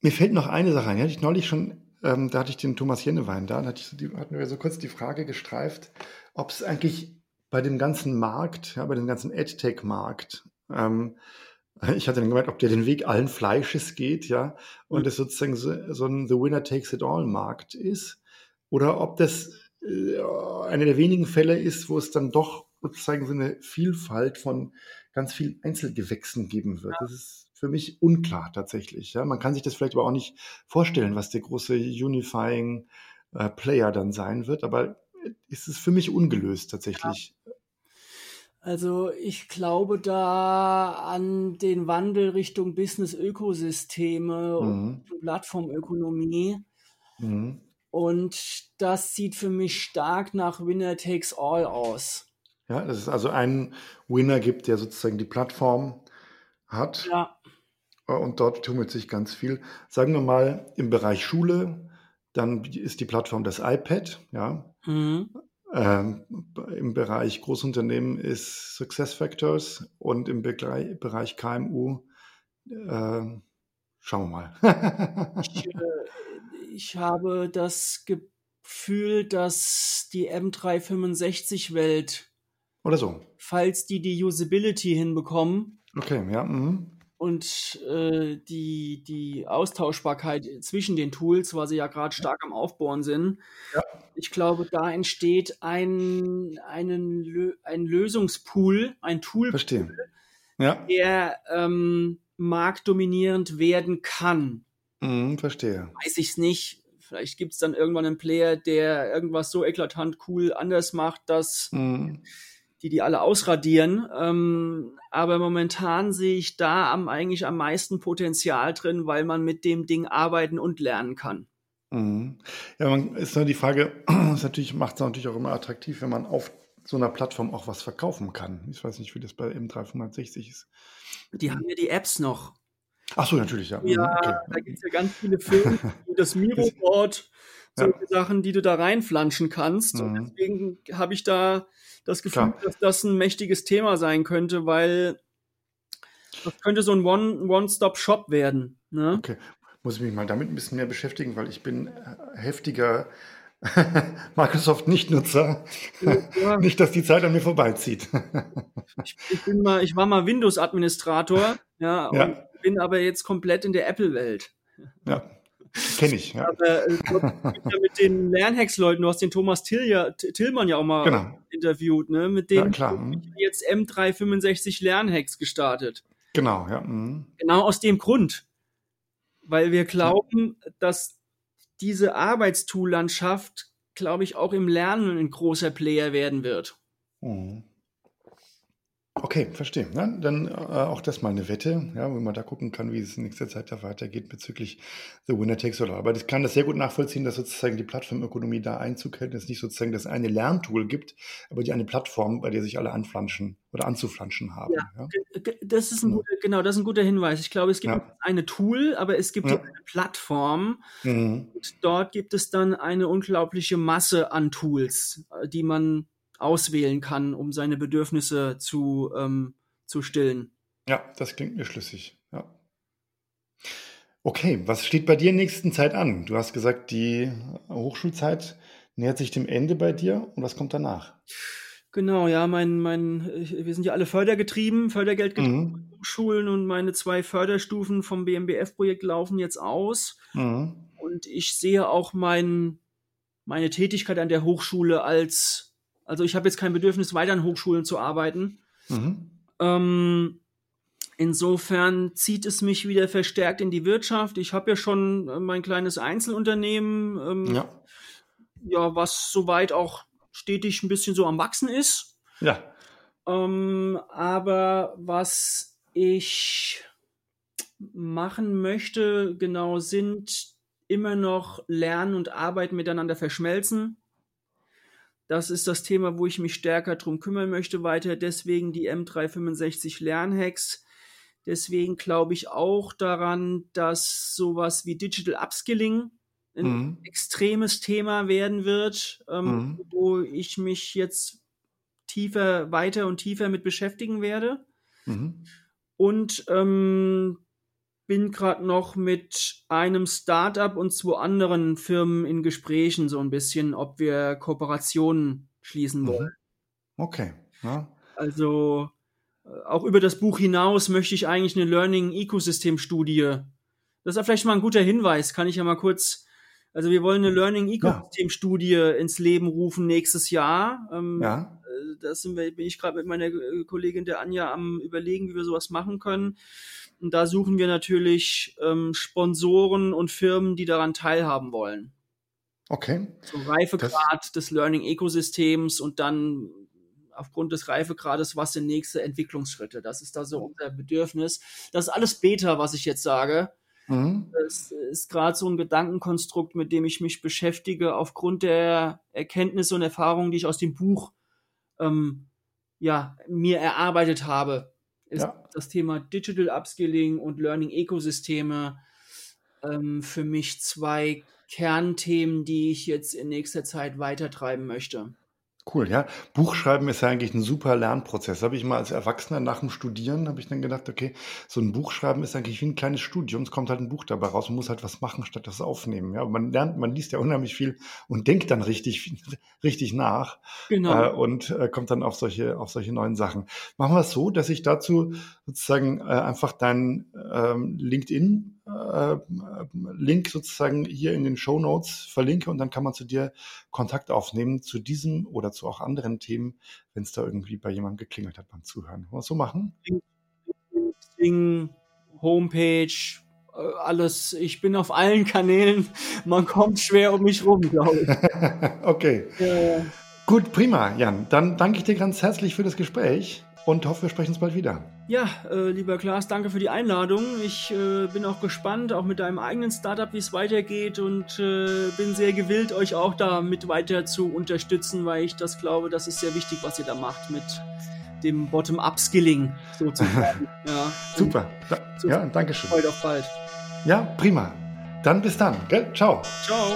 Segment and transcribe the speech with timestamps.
[0.00, 0.96] Mir fällt noch eine Sache ein.
[0.96, 3.80] Die hatte ich neulich schon ähm, da hatte ich den Thomas Jennewein da, da hatte
[3.80, 5.90] ich so die, hatten wir so kurz die Frage gestreift,
[6.34, 7.14] ob es eigentlich
[7.50, 11.16] bei dem ganzen Markt, ja, bei dem ganzen AdTech-Markt, ähm,
[11.94, 14.56] ich hatte dann gemeint, ob der den Weg allen Fleisches geht, ja,
[14.88, 18.20] und es sozusagen so, so ein The Winner Takes It All Markt ist,
[18.70, 19.50] oder ob das
[19.82, 20.20] äh,
[20.66, 24.72] einer der wenigen Fälle ist, wo es dann doch sozusagen so eine Vielfalt von
[25.12, 26.94] ganz vielen Einzelgewächsen geben wird.
[26.94, 27.06] Ja.
[27.06, 29.14] Das ist für mich unklar tatsächlich.
[29.14, 29.24] Ja?
[29.24, 32.88] Man kann sich das vielleicht aber auch nicht vorstellen, was der große Unifying
[33.34, 34.96] äh, Player dann sein wird, aber
[35.48, 37.34] ist es für mich ungelöst tatsächlich.
[37.44, 37.52] Ja.
[38.60, 45.04] Also ich glaube da an den Wandel Richtung Business-Ökosysteme mhm.
[45.10, 46.58] und Plattformökonomie.
[47.18, 47.60] Mhm.
[47.90, 52.26] Und das sieht für mich stark nach Winner takes all aus.
[52.68, 53.74] Ja, dass es also einen
[54.08, 56.00] Winner gibt, der sozusagen die Plattform
[56.66, 57.08] hat.
[57.10, 57.37] Ja.
[58.08, 59.60] Und dort tummelt sich ganz viel.
[59.88, 61.90] Sagen wir mal im Bereich Schule,
[62.32, 64.74] dann ist die Plattform das iPad, ja.
[64.86, 65.28] Mhm.
[65.74, 66.24] Ähm,
[66.74, 71.98] Im Bereich Großunternehmen ist SuccessFactors und im Bereich, Bereich KMU
[72.70, 73.26] äh,
[74.00, 75.34] schauen wir mal.
[75.42, 82.32] ich, äh, ich habe das Gefühl, dass die M365-Welt
[82.84, 90.46] oder so, falls die die Usability hinbekommen, okay, ja, mhm und äh, die, die Austauschbarkeit
[90.60, 93.38] zwischen den Tools, weil sie ja gerade stark am Aufbauen sind.
[93.74, 93.82] Ja.
[94.14, 99.52] Ich glaube, da entsteht ein, einen, ein Lösungspool, ein Tool,
[100.58, 100.86] ja.
[100.88, 104.64] der ähm, marktdominierend werden kann.
[105.00, 105.90] Mhm, verstehe.
[106.04, 106.84] Weiß ich es nicht.
[107.00, 111.70] Vielleicht gibt es dann irgendwann einen Player, der irgendwas so eklatant cool anders macht, dass
[111.72, 112.22] mhm
[112.82, 114.06] die die alle ausradieren.
[114.16, 119.64] Ähm, aber momentan sehe ich da am, eigentlich am meisten Potenzial drin, weil man mit
[119.64, 121.46] dem Ding arbeiten und lernen kann.
[121.90, 122.38] Mhm.
[122.78, 123.92] Ja, man ist nur die Frage,
[124.34, 126.50] es natürlich macht es natürlich auch immer attraktiv, wenn man auf
[126.84, 128.66] so einer Plattform auch was verkaufen kann.
[128.70, 130.68] Ich weiß nicht, wie das bei M360 ist.
[131.32, 132.54] Die haben ja die Apps noch.
[133.16, 133.80] Ach so, natürlich, ja.
[133.84, 134.34] Ja, mhm, okay.
[134.48, 135.78] da gibt es ja ganz viele Filme,
[136.16, 137.30] das Miro-Board,
[137.78, 138.06] solche ja.
[138.08, 139.96] Sachen, die du da reinflanschen kannst.
[139.96, 140.00] Mhm.
[140.02, 141.66] Und deswegen habe ich da
[142.04, 142.58] das Gefühl, Klar.
[142.62, 145.18] dass das ein mächtiges Thema sein könnte, weil
[146.44, 148.78] das könnte so ein One-Stop-Shop One werden.
[148.90, 149.14] Ne?
[149.18, 149.36] Okay,
[149.82, 151.90] muss ich mich mal damit ein bisschen mehr beschäftigen, weil ich bin
[152.34, 153.08] heftiger
[154.36, 155.64] Microsoft-Nicht-Nutzer.
[156.40, 156.56] Ja.
[156.60, 158.08] Nicht, dass die Zeit an mir vorbeizieht.
[159.04, 162.48] ich, ich, bin mal, ich war mal Windows-Administrator, ja, ja.
[162.62, 164.50] bin aber jetzt komplett in der Apple-Welt.
[165.06, 165.28] Ja.
[165.98, 166.50] Kenne ich, ja.
[166.60, 171.38] Äh, ja mit den Lernhacks-Leuten, du hast den Thomas Till Tillmann ja auch mal genau.
[171.50, 172.28] interviewt, ne?
[172.28, 176.04] Mit dem ja, jetzt M365 Lernhacks gestartet.
[176.34, 176.80] Genau, ja.
[176.80, 177.26] Mhm.
[177.38, 178.46] Genau aus dem Grund.
[179.42, 180.72] Weil wir glauben, ja.
[180.78, 181.18] dass
[181.80, 186.78] diese Arbeitstool-Landschaft, glaube ich, auch im Lernen ein großer Player werden wird.
[187.20, 187.64] Mhm.
[189.28, 189.86] Okay, verstehe.
[189.92, 193.00] Ja, dann äh, auch das mal eine Wette, ja, wenn man da gucken kann, wie
[193.00, 194.80] es in nächster Zeit da weitergeht bezüglich
[195.26, 195.90] The Winner Takes All.
[195.90, 199.42] Aber ich kann das sehr gut nachvollziehen, dass sozusagen die Plattformökonomie da Einzug hält, dass
[199.42, 201.14] es nicht sozusagen das eine Lerntool gibt,
[201.50, 204.72] aber die eine Plattform, bei der sich alle anflanschen oder anzuflanschen haben.
[204.72, 205.52] Ja, ja.
[205.60, 207.40] das ist ein guter, genau, das ist ein guter Hinweis.
[207.40, 208.16] Ich glaube, es gibt ja.
[208.20, 209.58] eine Tool, aber es gibt ja.
[209.58, 211.48] eine Plattform mhm.
[211.52, 216.06] und dort gibt es dann eine unglaubliche Masse an Tools, äh, die man
[216.38, 219.54] auswählen kann, um seine Bedürfnisse zu, ähm,
[219.86, 220.52] zu stillen.
[220.88, 222.18] Ja, das klingt mir schlüssig.
[222.32, 222.44] Ja.
[224.22, 226.26] Okay, was steht bei dir in nächsten Zeit an?
[226.26, 227.30] Du hast gesagt, die
[227.68, 228.58] Hochschulzeit
[228.96, 231.14] nähert sich dem Ende bei dir und was kommt danach?
[231.92, 235.90] Genau, ja, mein, mein, wir sind ja alle fördergetrieben, Fördergeld getrieben, mhm.
[235.98, 240.18] Hochschulen und meine zwei Förderstufen vom BMBF-Projekt laufen jetzt aus.
[240.34, 240.90] Mhm.
[240.96, 242.78] Und ich sehe auch mein,
[243.46, 245.67] meine Tätigkeit an der Hochschule als
[246.08, 248.58] also ich habe jetzt kein Bedürfnis, weiter an Hochschulen zu arbeiten.
[248.88, 249.30] Mhm.
[249.60, 250.40] Ähm,
[251.16, 254.38] insofern zieht es mich wieder verstärkt in die Wirtschaft.
[254.38, 257.68] Ich habe ja schon äh, mein kleines Einzelunternehmen, ähm, ja.
[258.64, 262.16] ja, was soweit auch stetig ein bisschen so am Wachsen ist.
[262.40, 262.62] Ja.
[263.26, 266.84] Ähm, aber was ich
[267.78, 270.54] machen möchte, genau, sind
[270.86, 273.98] immer noch Lernen und Arbeiten miteinander verschmelzen.
[275.28, 278.16] Das ist das Thema, wo ich mich stärker drum kümmern möchte weiter.
[278.16, 280.84] Deswegen die M365 Lernhacks.
[281.46, 286.10] Deswegen glaube ich auch daran, dass sowas wie Digital Upskilling
[286.56, 286.98] ein mhm.
[287.04, 289.80] extremes Thema werden wird, ähm, mhm.
[289.90, 291.42] wo ich mich jetzt
[292.06, 294.66] tiefer, weiter und tiefer mit beschäftigen werde.
[295.04, 295.46] Mhm.
[295.96, 297.38] Und ähm,
[298.08, 303.74] bin gerade noch mit einem Startup und zwei anderen Firmen in Gesprächen so ein bisschen,
[303.74, 306.06] ob wir Kooperationen schließen mhm.
[306.06, 306.32] wollen.
[306.96, 307.34] Okay.
[307.62, 307.92] Ja.
[308.16, 308.90] Also
[309.44, 313.36] äh, auch über das Buch hinaus möchte ich eigentlich eine Learning Ecosystem Studie.
[314.04, 316.26] Das ist vielleicht mal ein guter Hinweis, kann ich ja mal kurz.
[316.72, 318.90] Also wir wollen eine Learning Ecosystem Studie ja.
[318.90, 320.88] ins Leben rufen nächstes Jahr.
[320.92, 321.60] Ähm, ja.
[321.62, 325.28] Äh, da sind wir, bin ich gerade mit meiner äh, Kollegin der Anja am überlegen,
[325.28, 326.38] wie wir sowas machen können.
[327.00, 331.92] Und da suchen wir natürlich ähm, Sponsoren und Firmen, die daran teilhaben wollen.
[332.68, 333.06] Okay.
[333.22, 336.50] So Reifegrad das des Learning-Ökosystems und dann
[337.12, 339.82] aufgrund des Reifegrades, was sind nächste Entwicklungsschritte.
[339.82, 341.40] Das ist da so unser Bedürfnis.
[341.72, 343.50] Das ist alles Beta, was ich jetzt sage.
[343.88, 344.30] Mhm.
[344.32, 349.82] Das ist gerade so ein Gedankenkonstrukt, mit dem ich mich beschäftige, aufgrund der Erkenntnisse und
[349.82, 351.12] Erfahrungen, die ich aus dem Buch
[351.80, 352.28] ähm,
[352.78, 354.72] ja, mir erarbeitet habe.
[355.10, 355.44] Ist ja.
[355.54, 358.78] das Thema Digital Upskilling und Learning Ökosysteme
[359.62, 365.14] ähm, für mich zwei Kernthemen, die ich jetzt in nächster Zeit weitertreiben möchte.
[365.74, 366.06] Cool, ja.
[366.32, 368.42] Buchschreiben ist ja eigentlich ein super Lernprozess.
[368.42, 371.14] Habe ich mal als Erwachsener nach dem Studieren, habe ich dann gedacht, okay,
[371.46, 373.42] so ein Buchschreiben ist eigentlich wie ein kleines Studium.
[373.42, 374.48] Es kommt halt ein Buch dabei raus.
[374.48, 376.14] Man muss halt was machen, statt das aufnehmen.
[376.14, 377.76] Ja, man lernt, man liest ja unheimlich viel
[378.08, 379.12] und denkt dann richtig,
[379.62, 380.38] richtig nach.
[380.68, 381.04] Genau.
[381.04, 383.46] Äh, und äh, kommt dann auf solche, auf solche neuen Sachen.
[383.76, 385.12] Machen wir es so, dass ich dazu
[385.44, 388.57] sozusagen äh, einfach dein ähm, LinkedIn
[389.96, 393.32] Link sozusagen hier in den Show Notes verlinke und dann kann man zu dir
[393.70, 396.58] Kontakt aufnehmen zu diesem oder zu auch anderen Themen,
[396.94, 399.06] wenn es da irgendwie bei jemandem geklingelt hat beim Zuhören.
[399.10, 399.74] Wollen wir so machen?
[401.18, 401.70] Ding,
[402.20, 402.86] Homepage,
[403.56, 404.34] äh, alles.
[404.34, 405.88] Ich bin auf allen Kanälen.
[406.24, 408.08] Man kommt schwer um mich rum, glaube ich.
[408.82, 409.28] okay.
[409.38, 409.84] Ja.
[410.26, 411.26] Gut, prima, Jan.
[411.30, 414.54] Dann danke ich dir ganz herzlich für das Gespräch und hoffe, wir sprechen uns bald
[414.54, 414.80] wieder.
[415.08, 417.22] Ja, äh, lieber Klaas, danke für die Einladung.
[417.44, 421.90] Ich äh, bin auch gespannt, auch mit deinem eigenen Startup, wie es weitergeht und äh,
[421.98, 426.08] bin sehr gewillt, euch auch da mit weiter zu unterstützen, weil ich das glaube, das
[426.08, 427.42] ist sehr wichtig, was ihr da macht mit
[428.24, 430.48] dem Bottom-Up-Skilling sozusagen.
[430.66, 431.50] ja, Super.
[431.68, 432.70] Da, ja, danke schön.
[432.70, 433.26] Heute auf bald.
[433.84, 434.50] Ja, prima.
[435.02, 435.54] Dann bis dann.
[435.68, 435.92] Gell?
[435.92, 436.22] Ciao.
[436.46, 436.72] Ciao.